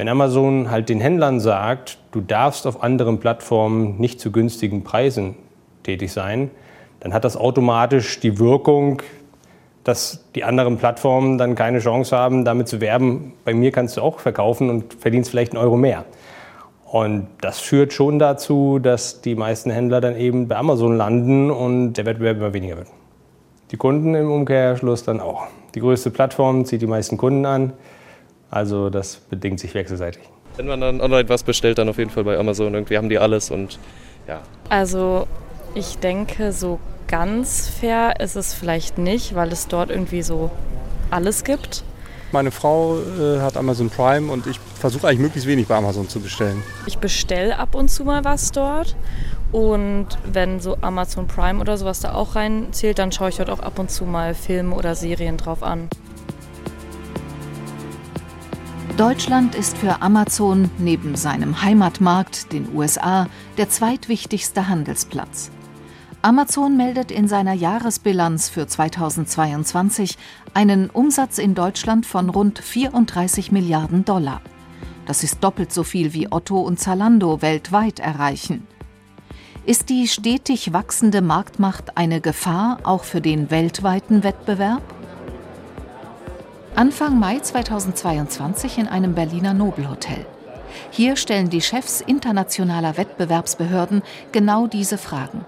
Wenn 0.00 0.08
Amazon 0.08 0.70
halt 0.70 0.88
den 0.88 0.98
Händlern 0.98 1.40
sagt, 1.40 1.98
du 2.12 2.22
darfst 2.22 2.66
auf 2.66 2.82
anderen 2.82 3.20
Plattformen 3.20 3.98
nicht 3.98 4.18
zu 4.18 4.32
günstigen 4.32 4.82
Preisen 4.82 5.36
tätig 5.82 6.10
sein, 6.10 6.50
dann 7.00 7.12
hat 7.12 7.22
das 7.22 7.36
automatisch 7.36 8.18
die 8.18 8.38
Wirkung, 8.38 9.02
dass 9.84 10.24
die 10.34 10.42
anderen 10.42 10.78
Plattformen 10.78 11.36
dann 11.36 11.54
keine 11.54 11.80
Chance 11.80 12.16
haben, 12.16 12.46
damit 12.46 12.66
zu 12.66 12.80
werben, 12.80 13.34
bei 13.44 13.52
mir 13.52 13.72
kannst 13.72 13.98
du 13.98 14.00
auch 14.00 14.20
verkaufen 14.20 14.70
und 14.70 14.94
verdienst 14.94 15.28
vielleicht 15.28 15.52
einen 15.52 15.62
Euro 15.62 15.76
mehr. 15.76 16.06
Und 16.86 17.26
das 17.42 17.58
führt 17.58 17.92
schon 17.92 18.18
dazu, 18.18 18.78
dass 18.78 19.20
die 19.20 19.34
meisten 19.34 19.70
Händler 19.70 20.00
dann 20.00 20.16
eben 20.16 20.48
bei 20.48 20.56
Amazon 20.56 20.96
landen 20.96 21.50
und 21.50 21.92
der 21.92 22.06
Wettbewerb 22.06 22.38
immer 22.38 22.54
weniger 22.54 22.78
wird. 22.78 22.88
Die 23.70 23.76
Kunden 23.76 24.14
im 24.14 24.32
Umkehrschluss 24.32 25.04
dann 25.04 25.20
auch. 25.20 25.42
Die 25.74 25.80
größte 25.80 26.10
Plattform 26.10 26.64
zieht 26.64 26.80
die 26.80 26.86
meisten 26.86 27.18
Kunden 27.18 27.44
an, 27.44 27.74
also 28.50 28.90
das 28.90 29.16
bedingt 29.16 29.60
sich 29.60 29.74
wechselseitig. 29.74 30.22
Wenn 30.56 30.66
man 30.66 30.80
dann 30.80 31.00
online 31.00 31.28
was 31.28 31.42
bestellt, 31.42 31.78
dann 31.78 31.88
auf 31.88 31.98
jeden 31.98 32.10
Fall 32.10 32.24
bei 32.24 32.36
Amazon. 32.36 32.74
Irgendwie 32.74 32.96
haben 32.96 33.08
die 33.08 33.18
alles 33.18 33.50
und 33.50 33.78
ja. 34.26 34.40
Also 34.68 35.26
ich 35.74 35.98
denke, 35.98 36.52
so 36.52 36.80
ganz 37.06 37.68
fair 37.68 38.20
ist 38.20 38.36
es 38.36 38.52
vielleicht 38.52 38.98
nicht, 38.98 39.34
weil 39.34 39.52
es 39.52 39.68
dort 39.68 39.90
irgendwie 39.90 40.22
so 40.22 40.50
alles 41.10 41.44
gibt. 41.44 41.84
Meine 42.32 42.52
Frau 42.52 42.98
äh, 42.98 43.40
hat 43.40 43.56
Amazon 43.56 43.90
Prime 43.90 44.30
und 44.30 44.46
ich 44.46 44.60
versuche 44.78 45.08
eigentlich 45.08 45.20
möglichst 45.20 45.48
wenig 45.48 45.66
bei 45.66 45.74
Amazon 45.74 46.08
zu 46.08 46.20
bestellen. 46.20 46.62
Ich 46.86 46.98
bestelle 46.98 47.58
ab 47.58 47.74
und 47.74 47.88
zu 47.90 48.04
mal 48.04 48.24
was 48.24 48.52
dort. 48.52 48.94
Und 49.50 50.06
wenn 50.32 50.60
so 50.60 50.76
Amazon 50.80 51.26
Prime 51.26 51.60
oder 51.60 51.76
sowas 51.76 51.98
da 51.98 52.14
auch 52.14 52.36
reinzählt, 52.36 53.00
dann 53.00 53.10
schaue 53.10 53.30
ich 53.30 53.36
dort 53.36 53.50
auch 53.50 53.58
ab 53.58 53.80
und 53.80 53.90
zu 53.90 54.04
mal 54.04 54.34
Filme 54.34 54.76
oder 54.76 54.94
Serien 54.94 55.36
drauf 55.36 55.64
an. 55.64 55.88
Deutschland 59.00 59.54
ist 59.54 59.78
für 59.78 60.02
Amazon 60.02 60.70
neben 60.76 61.16
seinem 61.16 61.62
Heimatmarkt, 61.62 62.52
den 62.52 62.68
USA, 62.74 63.28
der 63.56 63.70
zweitwichtigste 63.70 64.68
Handelsplatz. 64.68 65.50
Amazon 66.20 66.76
meldet 66.76 67.10
in 67.10 67.26
seiner 67.26 67.54
Jahresbilanz 67.54 68.50
für 68.50 68.66
2022 68.66 70.18
einen 70.52 70.90
Umsatz 70.90 71.38
in 71.38 71.54
Deutschland 71.54 72.04
von 72.04 72.28
rund 72.28 72.58
34 72.58 73.52
Milliarden 73.52 74.04
Dollar. 74.04 74.42
Das 75.06 75.24
ist 75.24 75.42
doppelt 75.42 75.72
so 75.72 75.82
viel 75.82 76.12
wie 76.12 76.30
Otto 76.30 76.60
und 76.60 76.78
Zalando 76.78 77.40
weltweit 77.40 78.00
erreichen. 78.00 78.66
Ist 79.64 79.88
die 79.88 80.08
stetig 80.08 80.74
wachsende 80.74 81.22
Marktmacht 81.22 81.96
eine 81.96 82.20
Gefahr 82.20 82.80
auch 82.82 83.04
für 83.04 83.22
den 83.22 83.50
weltweiten 83.50 84.24
Wettbewerb? 84.24 84.99
Anfang 86.76 87.18
Mai 87.18 87.40
2022 87.40 88.78
in 88.78 88.86
einem 88.86 89.14
Berliner 89.14 89.54
Nobelhotel. 89.54 90.24
Hier 90.90 91.16
stellen 91.16 91.50
die 91.50 91.60
Chefs 91.60 92.00
internationaler 92.00 92.96
Wettbewerbsbehörden 92.96 94.02
genau 94.30 94.68
diese 94.68 94.96
Fragen. 94.96 95.44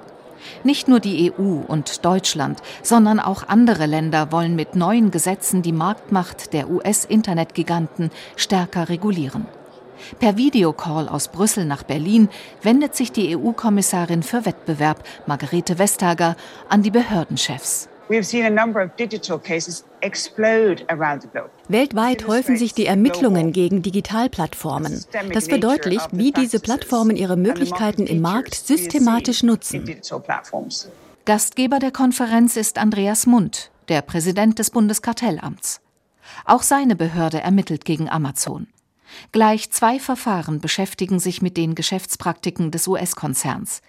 Nicht 0.65 0.89
nur 0.89 0.99
die 0.99 1.33
EU 1.33 1.61
und 1.67 2.05
Deutschland, 2.05 2.61
sondern 2.83 3.21
auch 3.21 3.47
andere 3.47 3.87
Länder 3.87 4.33
wollen 4.33 4.57
mit 4.57 4.75
neuen 4.75 5.13
Gesetzen 5.13 5.63
die 5.63 5.73
Marktmacht 5.73 6.53
der 6.53 6.69
US-Internetgiganten 6.69 8.11
stärker 8.37 8.89
regulieren. 8.89 9.47
Per 10.19 10.37
Videocall 10.37 11.09
aus 11.09 11.29
Brüssel 11.29 11.65
nach 11.65 11.85
Berlin 11.85 12.29
wendet 12.63 12.97
sich 12.97 13.13
die 13.13 13.37
EU-Kommissarin 13.37 14.25
für 14.25 14.45
Wettbewerb, 14.45 15.05
Margarete 15.27 15.79
Vestager, 15.79 16.37
an 16.69 16.83
die 16.83 16.91
Behördenchefs. 16.91 17.89
Weltweit 21.69 22.27
häufen 22.29 22.57
sich 22.57 22.75
die 22.75 22.87
Ermittlungen 22.87 23.53
gegen 23.53 23.83
Digitalplattformen. 23.83 25.05
Das 25.33 25.49
verdeutlicht, 25.49 26.09
wie 26.13 26.31
diese 26.33 26.61
Plattformen 26.61 27.17
ihre 27.17 27.37
Möglichkeiten 27.37 28.07
im 28.07 28.21
Markt 28.21 28.55
systematisch 28.55 29.43
nutzen. 29.43 29.97
Gastgeber 31.25 31.79
der 31.79 31.91
Konferenz 31.91 32.57
ist 32.57 32.79
Andreas 32.79 33.27
Mund, 33.27 33.71
der 33.89 34.03
Präsident 34.03 34.59
des 34.59 34.71
Bundeskartellamts. 34.71 35.81
Auch 36.45 36.63
seine 36.63 36.97
Behörde 36.97 37.41
ermittelt 37.41 37.85
gegen 37.85 38.11
Amazon. 38.11 38.67
Gleich 39.31 39.71
zwei 39.71 39.99
Verfahren 39.99 40.61
beschäftigen 40.61 41.19
sich 41.19 41.43
mit 41.43 41.57
den 41.57 41.75
Geschäftspraktiken 41.75 42.71
des 42.71 42.89
US-Konzerns. 42.89 43.83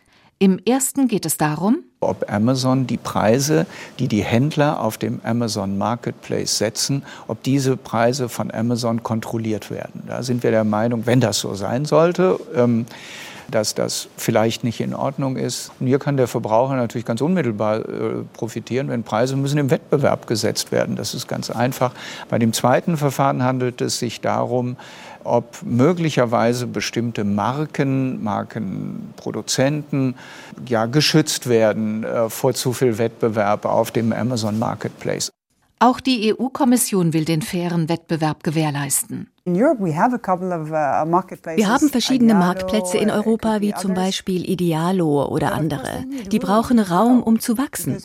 Im 0.43 0.59
ersten 0.65 1.07
geht 1.07 1.25
es 1.25 1.37
darum, 1.37 1.85
ob 2.01 2.29
Amazon 2.29 2.85
die 2.85 2.97
Preise, 2.97 3.65
die 3.97 4.09
die 4.09 4.25
Händler 4.25 4.81
auf 4.81 4.97
dem 4.97 5.21
Amazon 5.23 5.77
Marketplace 5.77 6.57
setzen, 6.57 7.03
ob 7.29 7.41
diese 7.43 7.77
Preise 7.77 8.27
von 8.27 8.51
Amazon 8.51 9.03
kontrolliert 9.03 9.71
werden. 9.71 10.03
Da 10.05 10.21
sind 10.21 10.43
wir 10.43 10.51
der 10.51 10.65
Meinung, 10.65 11.05
wenn 11.05 11.21
das 11.21 11.39
so 11.39 11.55
sein 11.55 11.85
sollte, 11.85 12.41
ähm, 12.57 12.85
dass 13.49 13.73
das 13.73 14.09
vielleicht 14.17 14.65
nicht 14.65 14.81
in 14.81 14.93
Ordnung 14.93 15.37
ist. 15.37 15.71
Und 15.79 15.87
hier 15.87 15.99
kann 15.99 16.17
der 16.17 16.27
Verbraucher 16.27 16.75
natürlich 16.75 17.05
ganz 17.05 17.21
unmittelbar 17.21 17.87
äh, 17.87 18.23
profitieren, 18.33 18.89
wenn 18.89 19.03
Preise 19.03 19.37
müssen 19.37 19.59
im 19.59 19.69
Wettbewerb 19.69 20.27
gesetzt 20.27 20.73
werden. 20.73 20.97
Das 20.97 21.13
ist 21.13 21.29
ganz 21.29 21.51
einfach. 21.51 21.93
Bei 22.29 22.37
dem 22.37 22.51
zweiten 22.51 22.97
Verfahren 22.97 23.43
handelt 23.43 23.79
es 23.79 23.99
sich 23.99 24.19
darum, 24.19 24.75
ob 25.23 25.61
möglicherweise 25.63 26.67
bestimmte 26.67 27.23
Marken, 27.23 28.23
Markenproduzenten 28.23 30.15
ja 30.67 30.85
geschützt 30.85 31.47
werden 31.47 32.03
äh, 32.03 32.29
vor 32.29 32.53
zu 32.53 32.73
viel 32.73 32.97
Wettbewerb 32.97 33.65
auf 33.65 33.91
dem 33.91 34.13
Amazon 34.13 34.59
Marketplace. 34.59 35.31
Auch 35.79 35.99
die 35.99 36.33
EU-Kommission 36.33 37.11
will 37.13 37.25
den 37.25 37.41
fairen 37.41 37.89
Wettbewerb 37.89 38.43
gewährleisten. 38.43 39.32
Uh, 39.45 39.51
wir 39.55 39.97
haben 41.67 41.89
verschiedene 41.89 42.33
Marktplätze 42.33 42.97
in 42.97 43.11
Europa, 43.11 43.59
wie 43.59 43.73
zum 43.73 43.93
Beispiel 43.93 44.49
Idealo 44.49 45.25
oder 45.25 45.51
andere. 45.53 46.05
Die 46.31 46.39
brauchen 46.39 46.79
Raum, 46.79 47.21
um 47.21 47.41
zu 47.41 47.57
wachsen. 47.57 47.97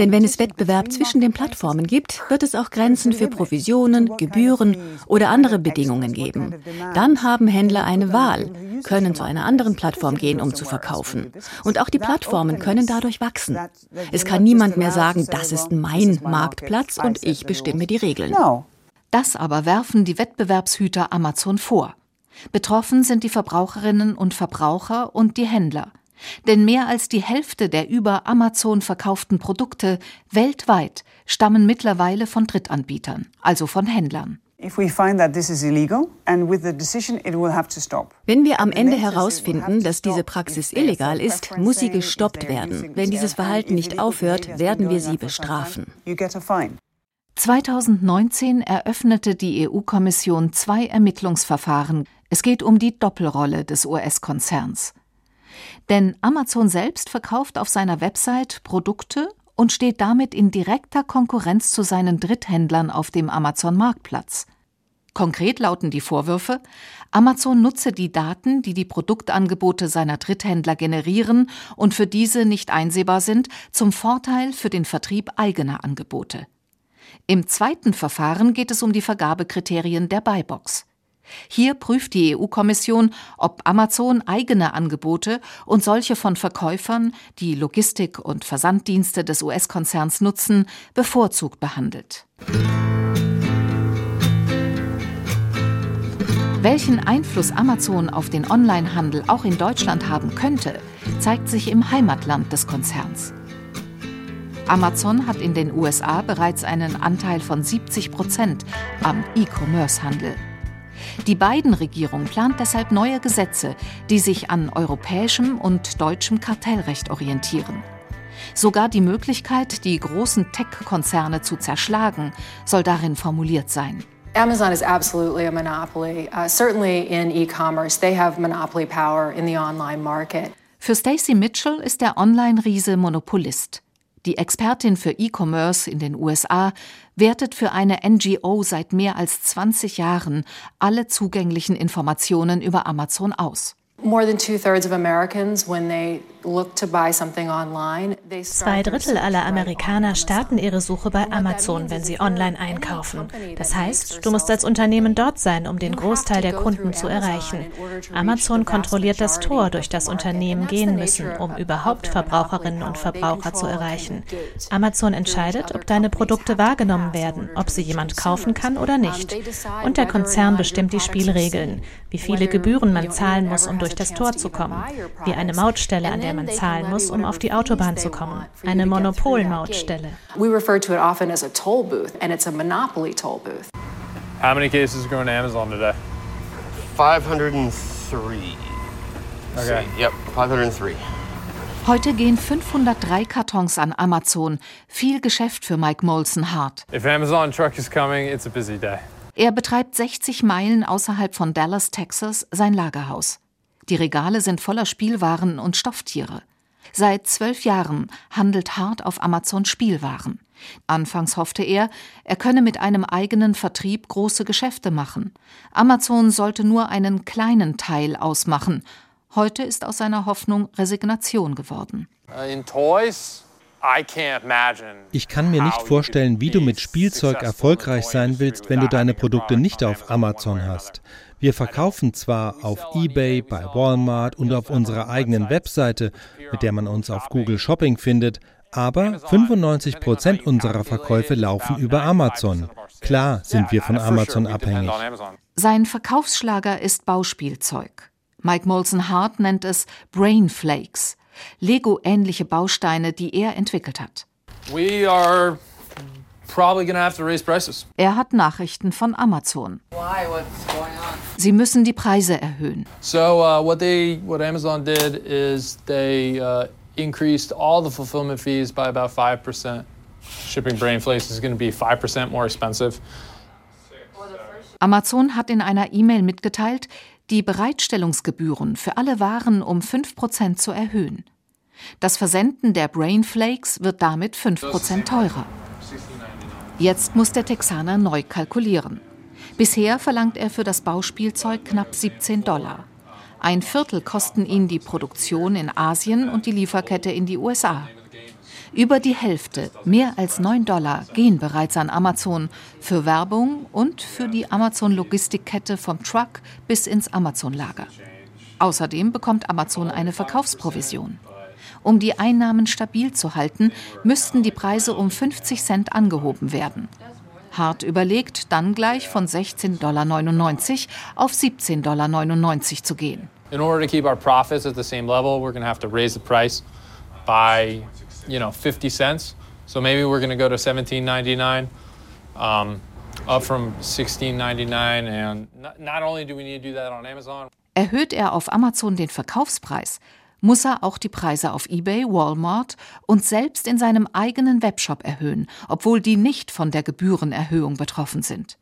Denn 0.00 0.10
wenn 0.10 0.24
es 0.24 0.40
Wettbewerb 0.40 0.90
zwischen 0.90 1.20
den 1.20 1.32
Plattformen 1.32 1.86
gibt, 1.86 2.28
wird 2.28 2.42
es 2.42 2.56
auch 2.56 2.70
Grenzen 2.70 3.12
für 3.12 3.28
Provisionen, 3.28 4.16
Gebühren 4.16 4.76
oder 5.06 5.28
andere 5.28 5.60
Bedingungen 5.60 6.12
geben. 6.12 6.56
Dann 6.92 7.22
haben 7.22 7.46
Händler 7.46 7.84
eine 7.84 8.12
Wahl, 8.12 8.50
können 8.82 9.14
zu 9.14 9.22
einer 9.22 9.44
anderen 9.44 9.76
Plattform 9.76 10.16
gehen, 10.16 10.40
um 10.40 10.56
zu 10.56 10.64
verkaufen. 10.64 11.32
Und 11.62 11.80
auch 11.80 11.88
die 11.88 12.00
Plattformen 12.00 12.58
können 12.58 12.86
dadurch 12.86 13.20
wachsen. 13.20 13.56
Es 14.10 14.24
kann 14.24 14.42
niemand 14.42 14.76
mehr 14.76 14.90
sagen, 14.90 15.24
das 15.30 15.52
ist 15.52 15.70
mein 15.70 16.18
Marktplatz 16.24 16.98
und 16.98 17.22
ich 17.22 17.46
bestimme 17.46 17.86
die 17.86 17.98
Regeln. 17.98 18.34
Das 19.10 19.34
aber 19.34 19.64
werfen 19.64 20.04
die 20.04 20.18
Wettbewerbshüter 20.18 21.12
Amazon 21.12 21.58
vor. 21.58 21.94
Betroffen 22.52 23.02
sind 23.02 23.24
die 23.24 23.28
Verbraucherinnen 23.28 24.14
und 24.14 24.34
Verbraucher 24.34 25.14
und 25.14 25.36
die 25.36 25.46
Händler. 25.46 25.92
Denn 26.46 26.64
mehr 26.64 26.86
als 26.86 27.08
die 27.08 27.22
Hälfte 27.22 27.68
der 27.68 27.88
über 27.88 28.26
Amazon 28.26 28.82
verkauften 28.82 29.38
Produkte 29.38 29.98
weltweit 30.30 31.04
stammen 31.26 31.66
mittlerweile 31.66 32.26
von 32.26 32.46
Drittanbietern, 32.46 33.26
also 33.40 33.66
von 33.66 33.86
Händlern. 33.86 34.38
Wenn 34.58 34.84
wir 38.44 38.60
am 38.60 38.72
Ende 38.72 38.96
herausfinden, 38.96 39.82
dass 39.82 40.02
diese 40.02 40.24
Praxis 40.24 40.72
illegal 40.74 41.18
ist, 41.20 41.56
muss 41.56 41.78
sie 41.78 41.88
gestoppt 41.88 42.46
werden. 42.46 42.90
Wenn 42.94 43.10
dieses 43.10 43.32
Verhalten 43.32 43.74
nicht 43.74 43.98
aufhört, 43.98 44.58
werden 44.58 44.90
wir 44.90 45.00
sie 45.00 45.16
bestrafen. 45.16 45.86
2019 47.40 48.60
eröffnete 48.60 49.34
die 49.34 49.66
EU-Kommission 49.66 50.52
zwei 50.52 50.84
Ermittlungsverfahren. 50.84 52.04
Es 52.28 52.42
geht 52.42 52.62
um 52.62 52.78
die 52.78 52.98
Doppelrolle 52.98 53.64
des 53.64 53.86
US-Konzerns. 53.86 54.92
Denn 55.88 56.18
Amazon 56.20 56.68
selbst 56.68 57.08
verkauft 57.08 57.56
auf 57.56 57.70
seiner 57.70 58.02
Website 58.02 58.62
Produkte 58.62 59.26
und 59.56 59.72
steht 59.72 60.02
damit 60.02 60.34
in 60.34 60.50
direkter 60.50 61.02
Konkurrenz 61.02 61.70
zu 61.70 61.82
seinen 61.82 62.20
Dritthändlern 62.20 62.90
auf 62.90 63.10
dem 63.10 63.30
Amazon-Marktplatz. 63.30 64.46
Konkret 65.14 65.60
lauten 65.60 65.90
die 65.90 66.02
Vorwürfe, 66.02 66.60
Amazon 67.10 67.62
nutze 67.62 67.92
die 67.92 68.12
Daten, 68.12 68.60
die 68.60 68.74
die 68.74 68.84
Produktangebote 68.84 69.88
seiner 69.88 70.18
Dritthändler 70.18 70.76
generieren 70.76 71.48
und 71.74 71.94
für 71.94 72.06
diese 72.06 72.44
nicht 72.44 72.70
einsehbar 72.70 73.22
sind, 73.22 73.48
zum 73.72 73.92
Vorteil 73.92 74.52
für 74.52 74.68
den 74.68 74.84
Vertrieb 74.84 75.30
eigener 75.36 75.84
Angebote. 75.84 76.46
Im 77.26 77.46
zweiten 77.46 77.92
Verfahren 77.92 78.54
geht 78.54 78.70
es 78.70 78.82
um 78.82 78.92
die 78.92 79.02
Vergabekriterien 79.02 80.08
der 80.08 80.20
Buybox. 80.20 80.86
Hier 81.48 81.74
prüft 81.74 82.14
die 82.14 82.36
EU-Kommission, 82.36 83.14
ob 83.38 83.60
Amazon 83.64 84.22
eigene 84.26 84.74
Angebote 84.74 85.40
und 85.66 85.84
solche 85.84 86.16
von 86.16 86.36
Verkäufern, 86.36 87.14
die 87.38 87.54
Logistik- 87.54 88.18
und 88.18 88.44
Versanddienste 88.44 89.24
des 89.24 89.42
US-Konzerns 89.42 90.20
nutzen, 90.20 90.66
bevorzugt 90.94 91.60
behandelt. 91.60 92.26
Welchen 96.62 97.00
Einfluss 97.00 97.52
Amazon 97.52 98.10
auf 98.10 98.28
den 98.28 98.50
Onlinehandel 98.50 99.24
auch 99.28 99.44
in 99.44 99.56
Deutschland 99.56 100.10
haben 100.10 100.34
könnte, 100.34 100.78
zeigt 101.18 101.48
sich 101.48 101.70
im 101.70 101.90
Heimatland 101.90 102.52
des 102.52 102.66
Konzerns. 102.66 103.32
Amazon 104.70 105.26
hat 105.26 105.38
in 105.38 105.52
den 105.52 105.76
USA 105.76 106.22
bereits 106.22 106.62
einen 106.62 106.94
Anteil 106.94 107.40
von 107.40 107.64
70 107.64 108.12
Prozent 108.12 108.64
am 109.02 109.24
E-Commerce-Handel. 109.34 110.36
Die 111.26 111.34
Biden-Regierung 111.34 112.26
plant 112.26 112.60
deshalb 112.60 112.92
neue 112.92 113.18
Gesetze, 113.18 113.74
die 114.10 114.20
sich 114.20 114.48
an 114.48 114.70
europäischem 114.70 115.58
und 115.58 116.00
deutschem 116.00 116.38
Kartellrecht 116.38 117.10
orientieren. 117.10 117.82
Sogar 118.54 118.88
die 118.88 119.00
Möglichkeit, 119.00 119.84
die 119.84 119.98
großen 119.98 120.52
Tech-Konzerne 120.52 121.42
zu 121.42 121.56
zerschlagen, 121.56 122.32
soll 122.64 122.84
darin 122.84 123.16
formuliert 123.16 123.70
sein. 123.70 124.04
Amazon 124.34 124.70
is 124.70 124.84
absolutely 124.84 125.48
a 125.48 125.50
monopoly. 125.50 126.28
Uh, 126.32 126.46
certainly 126.46 127.08
in 127.08 127.32
e-commerce, 127.32 127.98
they 127.98 128.16
have 128.16 128.40
monopoly 128.40 128.86
power 128.86 129.32
in 129.32 129.48
the 129.48 129.58
online 129.58 130.00
market. 130.00 130.52
Für 130.78 130.94
Stacey 130.94 131.34
Mitchell 131.34 131.80
ist 131.80 132.00
der 132.00 132.16
Online-Riese 132.16 132.96
Monopolist. 132.96 133.82
Die 134.26 134.36
Expertin 134.36 134.98
für 134.98 135.12
E-Commerce 135.12 135.90
in 135.90 135.98
den 135.98 136.14
USA 136.14 136.72
wertet 137.16 137.54
für 137.54 137.72
eine 137.72 138.00
NGO 138.06 138.62
seit 138.62 138.92
mehr 138.92 139.16
als 139.16 139.42
20 139.42 139.96
Jahren 139.96 140.44
alle 140.78 141.06
zugänglichen 141.06 141.74
Informationen 141.74 142.60
über 142.60 142.86
Amazon 142.86 143.32
aus. 143.32 143.76
More 144.02 144.24
than 144.26 144.38
two-thirds 144.38 144.86
of 144.86 144.92
Americans, 144.92 145.68
when 145.68 145.88
they 145.88 146.22
Zwei 148.42 148.82
Drittel 148.82 149.18
aller 149.18 149.44
Amerikaner 149.44 150.14
starten 150.14 150.56
ihre 150.56 150.80
Suche 150.80 151.10
bei 151.10 151.30
Amazon, 151.30 151.90
wenn 151.90 152.02
sie 152.02 152.18
online 152.18 152.58
einkaufen. 152.58 153.28
Das 153.58 153.74
heißt, 153.74 154.24
du 154.24 154.30
musst 154.30 154.50
als 154.50 154.64
Unternehmen 154.64 155.14
dort 155.14 155.38
sein, 155.38 155.66
um 155.66 155.78
den 155.78 155.94
Großteil 155.94 156.40
der 156.40 156.54
Kunden 156.54 156.94
zu 156.94 157.08
erreichen. 157.08 157.66
Amazon 158.14 158.64
kontrolliert 158.64 159.20
das 159.20 159.40
Tor, 159.40 159.68
durch 159.68 159.90
das 159.90 160.08
Unternehmen 160.08 160.66
gehen 160.66 160.96
müssen, 160.96 161.30
um 161.36 161.56
überhaupt 161.56 162.06
Verbraucherinnen 162.06 162.82
und 162.82 162.96
Verbraucher 162.96 163.52
zu 163.52 163.66
erreichen. 163.66 164.22
Amazon 164.70 165.12
entscheidet, 165.12 165.74
ob 165.74 165.86
deine 165.86 166.08
Produkte 166.08 166.56
wahrgenommen 166.56 167.12
werden, 167.12 167.50
ob 167.54 167.68
sie 167.68 167.82
jemand 167.82 168.16
kaufen 168.16 168.54
kann 168.54 168.78
oder 168.78 168.96
nicht. 168.96 169.36
Und 169.84 169.98
der 169.98 170.06
Konzern 170.06 170.56
bestimmt 170.56 170.94
die 170.94 171.00
Spielregeln, 171.00 171.82
wie 172.08 172.18
viele 172.18 172.48
Gebühren 172.48 172.94
man 172.94 173.10
zahlen 173.10 173.46
muss, 173.46 173.66
um 173.66 173.78
durch 173.78 173.89
das 173.94 174.14
Tor 174.14 174.32
zu 174.32 174.48
kommen, 174.48 174.82
wie 175.26 175.34
eine 175.34 175.52
Mautstelle 175.52 176.10
an 176.10 176.20
der 176.20 176.30
der 176.30 176.44
man 176.44 176.48
zahlen 176.48 176.90
muss, 176.90 177.10
um 177.10 177.24
auf 177.24 177.38
die 177.38 177.52
Autobahn 177.52 177.96
zu 177.96 178.10
kommen. 178.10 178.46
Eine 178.64 178.86
Monopolmautstelle. 178.86 180.10
We 180.36 180.48
refer 180.48 180.80
to 180.80 180.94
it 180.94 181.00
often 181.00 181.30
as 181.30 181.42
a 181.42 181.48
toll 181.48 181.82
booth, 181.82 182.12
and 182.20 182.32
it's 182.32 182.46
a 182.46 182.50
monopoly 182.50 183.14
toll 183.14 183.40
booth. 183.44 183.68
How 184.40 184.54
many 184.54 184.68
cases 184.68 185.04
are 185.04 185.08
going 185.08 185.26
to 185.26 185.32
Amazon 185.32 185.70
today? 185.70 185.94
503. 186.96 188.56
Okay. 189.56 189.84
Yep, 189.98 190.12
503. 190.34 190.94
Heute 191.86 192.12
gehen 192.12 192.36
503 192.36 193.24
Kartons 193.24 193.78
an 193.78 193.92
Amazon. 193.96 194.58
Viel 194.86 195.20
Geschäft 195.20 195.64
für 195.64 195.76
Mike 195.76 196.04
Molson 196.06 196.52
Hart. 196.52 196.84
If 196.92 197.04
Amazon 197.04 197.50
truck 197.50 197.76
is 197.78 197.90
coming, 197.90 198.28
it's 198.28 198.46
a 198.46 198.50
busy 198.50 198.78
day. 198.78 198.98
Er 199.34 199.52
betreibt 199.52 199.94
60 199.96 200.42
Meilen 200.42 200.84
außerhalb 200.84 201.34
von 201.34 201.54
Dallas, 201.54 201.90
Texas, 201.90 202.46
sein 202.50 202.74
Lagerhaus. 202.74 203.40
Die 203.90 203.96
Regale 203.96 204.40
sind 204.40 204.60
voller 204.60 204.86
Spielwaren 204.86 205.58
und 205.58 205.76
Stofftiere. 205.76 206.42
Seit 206.92 207.26
zwölf 207.26 207.64
Jahren 207.64 208.06
handelt 208.30 208.76
Hart 208.76 209.04
auf 209.04 209.20
Amazon 209.20 209.64
Spielwaren. 209.64 210.38
Anfangs 210.86 211.36
hoffte 211.36 211.64
er, 211.64 211.90
er 212.22 212.36
könne 212.36 212.62
mit 212.62 212.80
einem 212.80 213.04
eigenen 213.04 213.54
Vertrieb 213.54 214.06
große 214.06 214.44
Geschäfte 214.44 214.92
machen. 214.92 215.34
Amazon 215.72 216.30
sollte 216.30 216.62
nur 216.62 216.88
einen 216.88 217.24
kleinen 217.24 217.78
Teil 217.78 218.14
ausmachen. 218.14 218.84
Heute 219.34 219.64
ist 219.64 219.84
aus 219.84 219.98
seiner 219.98 220.24
Hoffnung 220.24 220.68
Resignation 220.76 221.56
geworden. 221.56 222.08
Ich 225.12 225.28
kann 225.28 225.50
mir 225.50 225.62
nicht 225.62 225.82
vorstellen, 225.82 226.40
wie 226.40 226.50
du 226.50 226.60
mit 226.60 226.80
Spielzeug 226.80 227.42
erfolgreich 227.42 228.06
sein 228.06 228.38
willst, 228.38 228.68
wenn 228.68 228.80
du 228.80 228.88
deine 228.88 229.14
Produkte 229.14 229.56
nicht 229.56 229.82
auf 229.82 230.10
Amazon 230.10 230.62
hast. 230.62 231.00
Wir 231.38 231.54
verkaufen 231.54 232.12
zwar 232.12 232.56
auf 232.62 232.84
eBay, 232.94 233.40
bei 233.40 233.64
Walmart 233.64 234.36
und 234.36 234.52
auf 234.52 234.68
unserer 234.68 235.08
eigenen 235.08 235.48
Webseite, 235.48 236.12
mit 236.52 236.62
der 236.62 236.72
man 236.72 236.86
uns 236.86 237.08
auf 237.08 237.30
Google 237.30 237.58
Shopping 237.58 237.96
findet, 237.96 238.40
aber 238.72 239.18
95 239.18 240.00
Prozent 240.00 240.46
unserer 240.46 240.84
Verkäufe 240.84 241.34
laufen 241.34 241.78
über 241.78 242.02
Amazon. 242.02 242.68
Klar 243.00 243.40
sind 243.44 243.72
wir 243.72 243.82
von 243.82 243.98
Amazon 243.98 244.46
abhängig. 244.46 244.90
Sein 245.56 245.86
Verkaufsschlager 245.86 246.80
ist 246.80 247.06
Bauspielzeug. 247.06 248.10
Mike 248.42 248.68
Molson 248.68 249.08
Hart 249.08 249.40
nennt 249.40 249.64
es 249.64 249.86
Brain 250.12 250.48
Flakes, 250.48 251.16
Lego-ähnliche 251.60 252.44
Bausteine, 252.44 253.12
die 253.12 253.34
er 253.34 253.56
entwickelt 253.56 254.00
hat. 254.00 254.26
We 254.72 255.10
are 255.10 255.58
er 257.96 258.16
hat 258.16 258.32
Nachrichten 258.32 258.92
von 258.92 259.14
Amazon. 259.14 259.80
Sie 261.36 261.52
müssen 261.52 261.84
die 261.84 261.92
Preise 261.92 262.40
erhöhen. 262.40 262.86
So 263.00 263.18
uh, 263.18 263.64
what 263.64 263.78
they 263.78 264.20
what 264.24 264.40
Amazon 264.40 264.84
did 264.84 265.24
is 265.24 265.78
they 265.86 266.40
uh, 266.40 266.66
increased 266.96 267.52
all 267.52 267.82
the 267.82 267.90
fulfillment 267.90 268.40
fees 268.40 268.72
by 268.72 268.88
about 268.88 269.10
5%. 269.10 269.84
Shipping 270.46 270.76
brain 270.76 270.98
is 270.98 271.40
going 271.40 271.52
to 271.52 271.58
be 271.58 271.70
5% 271.70 272.30
more 272.30 272.44
expensive. 272.44 273.00
Amazon 274.82 275.36
hat 275.36 275.50
in 275.50 275.60
einer 275.60 275.92
E-Mail 275.92 276.22
mitgeteilt, 276.22 276.88
die 277.30 277.42
Bereitstellungsgebühren 277.42 278.76
für 278.76 278.96
alle 278.96 279.20
Waren 279.20 279.62
um 279.62 279.78
5% 279.78 280.56
zu 280.56 280.72
erhöhen. 280.72 281.24
Das 282.00 282.16
Versenden 282.16 282.74
der 282.74 282.88
Brain 282.88 283.24
Flakes 283.24 283.82
wird 283.82 284.02
damit 284.02 284.36
5% 284.36 285.04
teurer. 285.04 285.46
Jetzt 286.78 287.14
muss 287.14 287.32
der 287.32 287.44
Texaner 287.44 287.98
neu 287.98 288.22
kalkulieren. 288.22 289.00
Bisher 289.56 289.98
verlangt 289.98 290.36
er 290.36 290.50
für 290.50 290.64
das 290.64 290.80
Bauspielzeug 290.80 291.64
knapp 291.64 291.94
17 291.94 292.42
Dollar. 292.42 292.84
Ein 293.38 293.62
Viertel 293.62 294.00
kosten 294.02 294.44
ihn 294.44 294.68
die 294.68 294.78
Produktion 294.78 295.56
in 295.56 295.74
Asien 295.74 296.28
und 296.28 296.46
die 296.46 296.52
Lieferkette 296.52 297.10
in 297.10 297.26
die 297.26 297.38
USA. 297.38 297.88
Über 298.72 299.00
die 299.00 299.14
Hälfte, 299.14 299.70
mehr 299.84 300.12
als 300.16 300.38
9 300.38 300.64
Dollar, 300.64 301.04
gehen 301.12 301.38
bereits 301.38 301.76
an 301.76 301.90
Amazon 301.90 302.48
für 302.80 303.04
Werbung 303.04 303.66
und 303.72 304.00
für 304.00 304.28
die 304.28 304.50
Amazon-Logistikkette 304.50 305.76
vom 305.76 306.02
Truck 306.02 306.40
bis 306.68 306.86
ins 306.86 307.12
Amazon-Lager. 307.12 307.86
Außerdem 308.60 309.10
bekommt 309.10 309.50
Amazon 309.50 309.90
eine 309.90 310.12
Verkaufsprovision. 310.12 311.18
Um 311.82 311.98
die 311.98 312.18
Einnahmen 312.18 312.66
stabil 312.66 313.12
zu 313.12 313.34
halten, 313.34 313.72
müssten 314.04 314.42
die 314.42 314.50
Preise 314.50 314.94
um 314.94 315.10
50 315.10 315.62
Cent 315.62 315.92
angehoben 315.92 316.52
werden. 316.52 316.88
Hart 317.52 317.82
überlegt, 317.82 318.52
dann 318.52 318.74
gleich 318.74 319.08
von 319.08 319.26
16,99 319.26 319.78
Dollar 319.80 320.06
auf 321.16 321.32
17,99 321.32 321.82
Dollar 321.82 322.60
zu 322.60 322.94
gehen. 322.94 323.28
In 323.50 323.60
order 323.60 323.84
to 323.84 323.90
keep 323.90 324.04
our 324.04 324.14
profits 324.14 324.64
at 324.64 324.76
the 324.76 324.84
same 324.84 325.08
level, 325.08 325.40
we're 325.40 325.52
going 325.52 325.62
to 325.62 325.68
have 325.68 325.80
to 325.80 325.88
raise 325.88 326.14
the 326.14 326.20
price 326.20 326.62
by, 327.26 327.82
you 328.28 328.38
know, 328.38 328.50
50 328.50 328.88
cents. 328.88 329.34
So 329.66 329.80
maybe 329.80 330.04
we're 330.04 330.20
going 330.20 330.30
to 330.30 330.36
go 330.36 330.48
to 330.48 330.56
17.99, 330.56 331.68
um, 332.36 332.80
up 333.28 333.42
from 333.44 333.72
16.99. 333.80 334.72
And 334.72 335.48
not 335.78 336.02
only 336.02 336.24
do 336.24 336.34
we 336.34 336.42
need 336.42 336.62
to 336.62 336.68
do 336.68 336.74
that 336.74 336.92
on 336.92 337.06
Amazon. 337.06 337.50
Erhöht 337.74 338.12
er 338.12 338.32
auf 338.32 338.52
Amazon 338.52 338.96
den 338.96 339.08
Verkaufspreis, 339.08 340.00
muss 340.40 340.64
er 340.64 340.82
auch 340.82 340.98
die 340.98 341.08
Preise 341.08 341.52
auf 341.52 341.66
eBay, 341.68 342.04
Walmart 342.04 342.76
und 343.06 343.24
selbst 343.24 343.68
in 343.68 343.78
seinem 343.78 344.08
eigenen 344.12 344.62
Webshop 344.62 345.04
erhöhen, 345.04 345.46
obwohl 345.68 346.00
die 346.00 346.16
nicht 346.16 346.50
von 346.50 346.70
der 346.70 346.82
Gebührenerhöhung 346.82 347.76
betroffen 347.76 348.22
sind. 348.22 348.58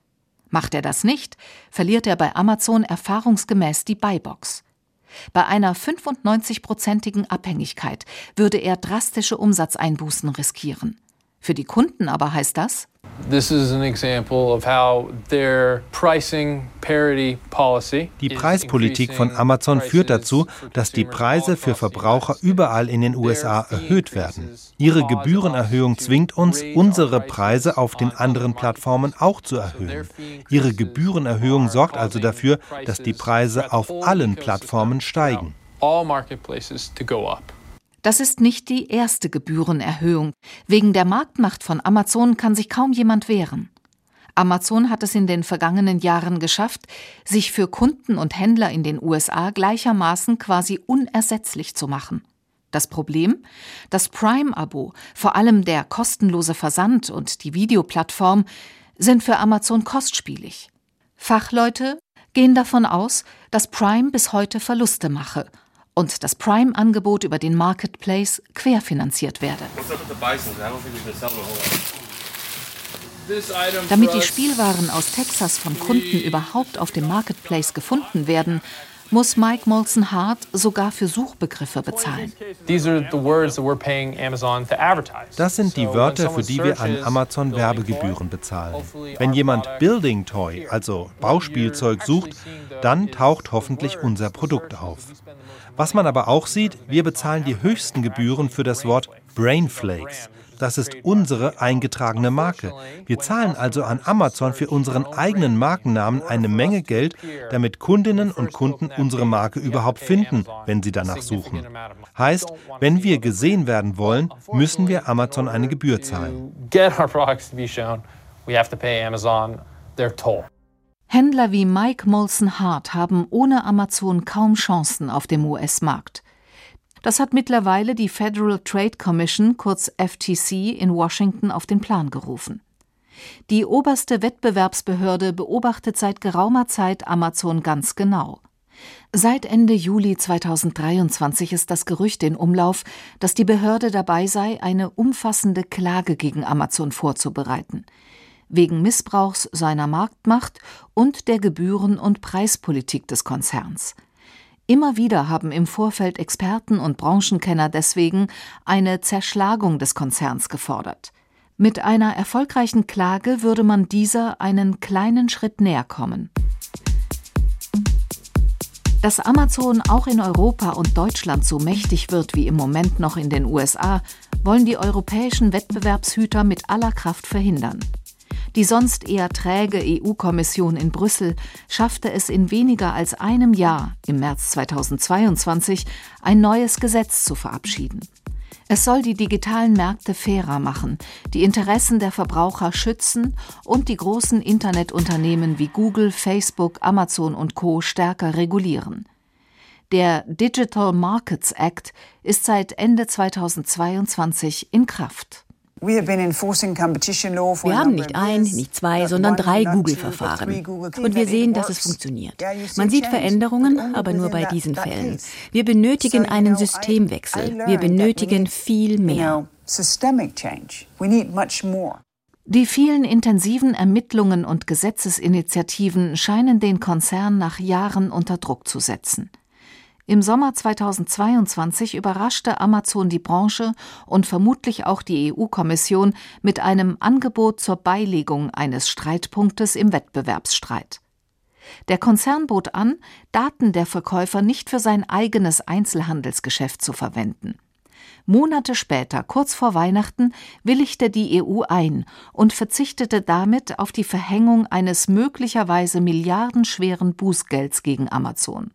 Macht 0.50 0.74
er 0.74 0.82
das 0.82 1.04
nicht, 1.04 1.36
verliert 1.70 2.06
er 2.06 2.16
bei 2.16 2.34
Amazon 2.34 2.84
erfahrungsgemäß 2.84 3.84
die 3.84 3.94
Buybox. 3.94 4.62
Bei 5.32 5.46
einer 5.46 5.74
95-prozentigen 5.74 7.26
Abhängigkeit 7.30 8.04
würde 8.36 8.58
er 8.58 8.76
drastische 8.76 9.36
Umsatzeinbußen 9.36 10.28
riskieren. 10.30 10.98
Für 11.40 11.54
die 11.54 11.64
Kunden 11.64 12.08
aber 12.08 12.32
heißt 12.32 12.56
das, 12.56 12.88
die 18.20 18.28
Preispolitik 18.28 19.12
von 19.12 19.34
Amazon 19.36 19.80
führt 19.80 20.08
dazu, 20.08 20.46
dass 20.72 20.92
die 20.92 21.04
Preise 21.04 21.56
für 21.56 21.74
Verbraucher 21.74 22.36
überall 22.40 22.88
in 22.88 23.02
den 23.02 23.16
USA 23.16 23.66
erhöht 23.68 24.14
werden. 24.14 24.56
Ihre 24.78 25.06
Gebührenerhöhung 25.06 25.98
zwingt 25.98 26.36
uns, 26.36 26.62
unsere 26.74 27.20
Preise 27.20 27.76
auf 27.76 27.96
den 27.96 28.12
anderen 28.12 28.54
Plattformen 28.54 29.12
auch 29.18 29.40
zu 29.40 29.56
erhöhen. 29.56 30.08
Ihre 30.48 30.72
Gebührenerhöhung 30.72 31.68
sorgt 31.68 31.96
also 31.96 32.18
dafür, 32.18 32.58
dass 32.86 33.02
die 33.02 33.12
Preise 33.12 33.72
auf 33.72 33.90
allen 34.02 34.36
Plattformen 34.36 35.00
steigen. 35.00 35.54
Das 38.02 38.20
ist 38.20 38.40
nicht 38.40 38.68
die 38.68 38.88
erste 38.88 39.28
Gebührenerhöhung. 39.28 40.32
Wegen 40.66 40.92
der 40.92 41.04
Marktmacht 41.04 41.64
von 41.64 41.80
Amazon 41.84 42.36
kann 42.36 42.54
sich 42.54 42.68
kaum 42.68 42.92
jemand 42.92 43.28
wehren. 43.28 43.70
Amazon 44.36 44.88
hat 44.88 45.02
es 45.02 45.16
in 45.16 45.26
den 45.26 45.42
vergangenen 45.42 45.98
Jahren 45.98 46.38
geschafft, 46.38 46.86
sich 47.24 47.50
für 47.50 47.66
Kunden 47.66 48.18
und 48.18 48.38
Händler 48.38 48.70
in 48.70 48.84
den 48.84 49.02
USA 49.02 49.50
gleichermaßen 49.50 50.38
quasi 50.38 50.78
unersetzlich 50.86 51.74
zu 51.74 51.88
machen. 51.88 52.24
Das 52.70 52.86
Problem? 52.86 53.42
Das 53.90 54.08
Prime-Abo, 54.08 54.92
vor 55.14 55.34
allem 55.34 55.64
der 55.64 55.82
kostenlose 55.82 56.54
Versand 56.54 57.10
und 57.10 57.42
die 57.42 57.54
Videoplattform, 57.54 58.44
sind 58.96 59.24
für 59.24 59.38
Amazon 59.38 59.82
kostspielig. 59.82 60.68
Fachleute 61.16 61.98
gehen 62.32 62.54
davon 62.54 62.86
aus, 62.86 63.24
dass 63.50 63.68
Prime 63.68 64.12
bis 64.12 64.32
heute 64.32 64.60
Verluste 64.60 65.08
mache 65.08 65.50
und 65.98 66.22
das 66.22 66.36
Prime-Angebot 66.36 67.24
über 67.24 67.40
den 67.40 67.56
Marketplace 67.56 68.40
querfinanziert 68.54 69.42
werde. 69.42 69.64
Damit 73.88 74.14
die 74.14 74.22
Spielwaren 74.22 74.90
aus 74.90 75.10
Texas 75.10 75.58
von 75.58 75.76
Kunden 75.80 76.20
überhaupt 76.20 76.78
auf 76.78 76.92
dem 76.92 77.08
Marketplace 77.08 77.74
gefunden 77.74 78.28
werden, 78.28 78.62
muss 79.10 79.36
Mike 79.36 79.68
Molson 79.68 80.12
Hart 80.12 80.38
sogar 80.52 80.92
für 80.92 81.08
Suchbegriffe 81.08 81.82
bezahlen. 81.82 82.32
Das 85.36 85.56
sind 85.56 85.76
die 85.76 85.88
Wörter, 85.88 86.30
für 86.30 86.42
die 86.42 86.62
wir 86.62 86.80
an 86.80 87.02
Amazon 87.02 87.56
Werbegebühren 87.56 88.28
bezahlen. 88.28 88.76
Wenn 89.18 89.32
jemand 89.32 89.66
Building 89.78 90.26
Toy, 90.26 90.68
also 90.68 91.10
Bauspielzeug, 91.20 92.04
sucht, 92.04 92.30
dann 92.82 93.10
taucht 93.10 93.50
hoffentlich 93.50 93.98
unser 93.98 94.30
Produkt 94.30 94.78
auf. 94.78 94.98
Was 95.78 95.94
man 95.94 96.08
aber 96.08 96.26
auch 96.26 96.48
sieht, 96.48 96.76
wir 96.88 97.04
bezahlen 97.04 97.44
die 97.44 97.62
höchsten 97.62 98.02
Gebühren 98.02 98.50
für 98.50 98.64
das 98.64 98.84
Wort 98.84 99.08
Brainflakes. 99.36 100.28
Das 100.58 100.76
ist 100.76 100.90
unsere 101.04 101.60
eingetragene 101.60 102.32
Marke. 102.32 102.72
Wir 103.06 103.20
zahlen 103.20 103.54
also 103.54 103.84
an 103.84 104.00
Amazon 104.04 104.54
für 104.54 104.66
unseren 104.66 105.06
eigenen 105.06 105.56
Markennamen 105.56 106.20
eine 106.20 106.48
Menge 106.48 106.82
Geld, 106.82 107.14
damit 107.52 107.78
Kundinnen 107.78 108.32
und 108.32 108.52
Kunden 108.52 108.90
unsere 108.98 109.24
Marke 109.24 109.60
überhaupt 109.60 110.00
finden, 110.00 110.44
wenn 110.66 110.82
sie 110.82 110.90
danach 110.90 111.22
suchen. 111.22 111.64
Heißt, 112.18 112.52
wenn 112.80 113.04
wir 113.04 113.20
gesehen 113.20 113.68
werden 113.68 113.98
wollen, 113.98 114.34
müssen 114.52 114.88
wir 114.88 115.08
Amazon 115.08 115.46
eine 115.46 115.68
Gebühr 115.68 116.02
zahlen. 116.02 116.52
Händler 121.10 121.52
wie 121.52 121.64
Mike 121.64 122.08
Molson 122.08 122.60
Hart 122.60 122.92
haben 122.92 123.26
ohne 123.30 123.64
Amazon 123.64 124.26
kaum 124.26 124.54
Chancen 124.54 125.08
auf 125.08 125.26
dem 125.26 125.42
US-Markt. 125.46 126.22
Das 127.00 127.18
hat 127.18 127.32
mittlerweile 127.32 127.94
die 127.94 128.10
Federal 128.10 128.58
Trade 128.58 128.98
Commission, 128.98 129.56
kurz 129.56 129.90
FTC, 129.96 130.78
in 130.78 130.92
Washington 130.92 131.50
auf 131.50 131.64
den 131.64 131.80
Plan 131.80 132.10
gerufen. 132.10 132.60
Die 133.48 133.64
oberste 133.64 134.20
Wettbewerbsbehörde 134.20 135.32
beobachtet 135.32 135.96
seit 135.96 136.20
geraumer 136.20 136.68
Zeit 136.68 137.08
Amazon 137.08 137.62
ganz 137.62 137.94
genau. 137.94 138.40
Seit 139.10 139.46
Ende 139.46 139.72
Juli 139.72 140.14
2023 140.14 141.54
ist 141.54 141.70
das 141.70 141.86
Gerücht 141.86 142.22
in 142.22 142.36
Umlauf, 142.36 142.84
dass 143.18 143.32
die 143.32 143.46
Behörde 143.46 143.90
dabei 143.90 144.26
sei, 144.26 144.62
eine 144.62 144.90
umfassende 144.90 145.64
Klage 145.64 146.16
gegen 146.16 146.44
Amazon 146.44 146.92
vorzubereiten. 146.92 147.86
Wegen 148.48 148.82
Missbrauchs 148.82 149.48
seiner 149.52 149.86
Marktmacht 149.86 150.60
und 150.94 151.28
der 151.28 151.38
Gebühren- 151.38 151.98
und 151.98 152.20
Preispolitik 152.20 153.06
des 153.06 153.24
Konzerns. 153.24 153.94
Immer 154.66 154.96
wieder 154.96 155.28
haben 155.28 155.50
im 155.50 155.66
Vorfeld 155.66 156.18
Experten 156.18 156.78
und 156.78 156.98
Branchenkenner 156.98 157.68
deswegen 157.68 158.26
eine 158.64 159.00
Zerschlagung 159.00 159.78
des 159.78 159.94
Konzerns 159.94 160.50
gefordert. 160.50 161.12
Mit 161.56 161.78
einer 161.80 162.14
erfolgreichen 162.14 162.86
Klage 162.86 163.42
würde 163.42 163.64
man 163.64 163.88
dieser 163.88 164.40
einen 164.40 164.78
kleinen 164.78 165.28
Schritt 165.28 165.60
näher 165.60 165.84
kommen. 165.84 166.30
Dass 169.00 169.20
Amazon 169.20 169.80
auch 169.88 170.06
in 170.06 170.20
Europa 170.20 170.70
und 170.70 170.98
Deutschland 170.98 171.44
so 171.44 171.58
mächtig 171.58 172.10
wird 172.10 172.34
wie 172.34 172.46
im 172.46 172.56
Moment 172.56 173.00
noch 173.00 173.16
in 173.16 173.30
den 173.30 173.44
USA, 173.44 174.02
wollen 174.44 174.66
die 174.66 174.76
europäischen 174.76 175.52
Wettbewerbshüter 175.52 176.44
mit 176.44 176.68
aller 176.68 176.92
Kraft 176.92 177.26
verhindern. 177.26 177.80
Die 178.58 178.64
sonst 178.64 179.08
eher 179.08 179.28
träge 179.28 179.80
EU-Kommission 179.80 180.74
in 180.74 180.90
Brüssel 180.90 181.36
schaffte 181.68 182.10
es 182.10 182.28
in 182.28 182.50
weniger 182.50 182.92
als 182.92 183.14
einem 183.14 183.52
Jahr, 183.52 183.94
im 184.04 184.18
März 184.18 184.50
2022, 184.50 185.86
ein 186.22 186.40
neues 186.40 186.80
Gesetz 186.80 187.24
zu 187.24 187.36
verabschieden. 187.36 188.00
Es 188.66 188.84
soll 188.84 189.02
die 189.02 189.14
digitalen 189.14 189.74
Märkte 189.74 190.12
fairer 190.12 190.58
machen, 190.58 190.98
die 191.34 191.44
Interessen 191.44 192.00
der 192.00 192.10
Verbraucher 192.10 192.72
schützen 192.72 193.36
und 193.64 193.88
die 193.88 193.96
großen 193.96 194.42
Internetunternehmen 194.42 195.60
wie 195.60 195.68
Google, 195.68 196.10
Facebook, 196.10 196.78
Amazon 196.80 197.36
und 197.36 197.54
Co 197.54 197.80
stärker 197.80 198.34
regulieren. 198.34 199.06
Der 199.92 200.24
Digital 200.26 200.92
Markets 200.92 201.52
Act 201.52 201.92
ist 202.24 202.44
seit 202.44 202.72
Ende 202.72 203.06
2022 203.06 204.72
in 204.72 204.86
Kraft. 204.86 205.44
Wir 205.80 207.78
haben 207.78 207.94
nicht 207.94 208.14
ein, 208.14 208.42
nicht 208.42 208.74
zwei, 208.74 209.06
sondern 209.06 209.36
drei 209.36 209.64
Google-Verfahren. 209.64 210.66
Und 210.66 211.14
wir 211.14 211.26
sehen, 211.26 211.52
dass 211.52 211.68
es 211.68 211.78
funktioniert. 211.78 212.42
Man 212.76 212.90
sieht 212.90 213.06
Veränderungen, 213.06 213.94
aber 213.94 214.12
nur 214.12 214.30
bei 214.30 214.44
diesen 214.46 214.74
Fällen. 214.74 215.18
Wir 215.52 215.64
benötigen 215.64 216.26
einen 216.26 216.56
Systemwechsel. 216.56 217.58
Wir 217.66 217.78
benötigen 217.78 218.46
viel 218.46 218.98
mehr. 218.98 219.46
Die 222.50 222.64
vielen 222.64 223.04
intensiven 223.04 223.74
Ermittlungen 223.74 224.46
und 224.46 224.66
Gesetzesinitiativen 224.66 226.16
scheinen 226.16 226.60
den 226.60 226.80
Konzern 226.80 227.36
nach 227.36 227.60
Jahren 227.60 228.10
unter 228.10 228.38
Druck 228.38 228.66
zu 228.66 228.80
setzen. 228.80 229.30
Im 230.08 230.22
Sommer 230.22 230.54
2022 230.54 231.94
überraschte 231.94 232.62
Amazon 232.62 233.10
die 233.10 233.18
Branche 233.18 233.74
und 234.06 234.24
vermutlich 234.24 234.86
auch 234.86 235.02
die 235.02 235.34
EU-Kommission 235.34 236.14
mit 236.40 236.60
einem 236.60 236.96
Angebot 236.98 237.60
zur 237.60 237.76
Beilegung 237.76 238.48
eines 238.48 238.88
Streitpunktes 238.88 239.76
im 239.76 239.92
Wettbewerbsstreit. 239.92 241.02
Der 241.88 241.98
Konzern 241.98 242.46
bot 242.46 242.74
an, 242.74 242.94
Daten 243.32 243.72
der 243.72 243.84
Verkäufer 243.84 244.40
nicht 244.40 244.70
für 244.70 244.78
sein 244.78 245.06
eigenes 245.06 245.60
Einzelhandelsgeschäft 245.60 246.80
zu 246.80 246.94
verwenden. 246.94 247.58
Monate 248.24 248.74
später, 248.74 249.22
kurz 249.22 249.52
vor 249.52 249.74
Weihnachten, 249.74 250.32
willigte 250.64 251.10
die 251.10 251.42
EU 251.42 251.64
ein 251.68 252.06
und 252.32 252.54
verzichtete 252.54 253.20
damit 253.20 253.78
auf 253.78 253.92
die 253.92 254.04
Verhängung 254.04 254.66
eines 254.68 255.08
möglicherweise 255.08 256.00
milliardenschweren 256.00 257.14
Bußgelds 257.14 257.82
gegen 257.82 258.10
Amazon. 258.10 258.70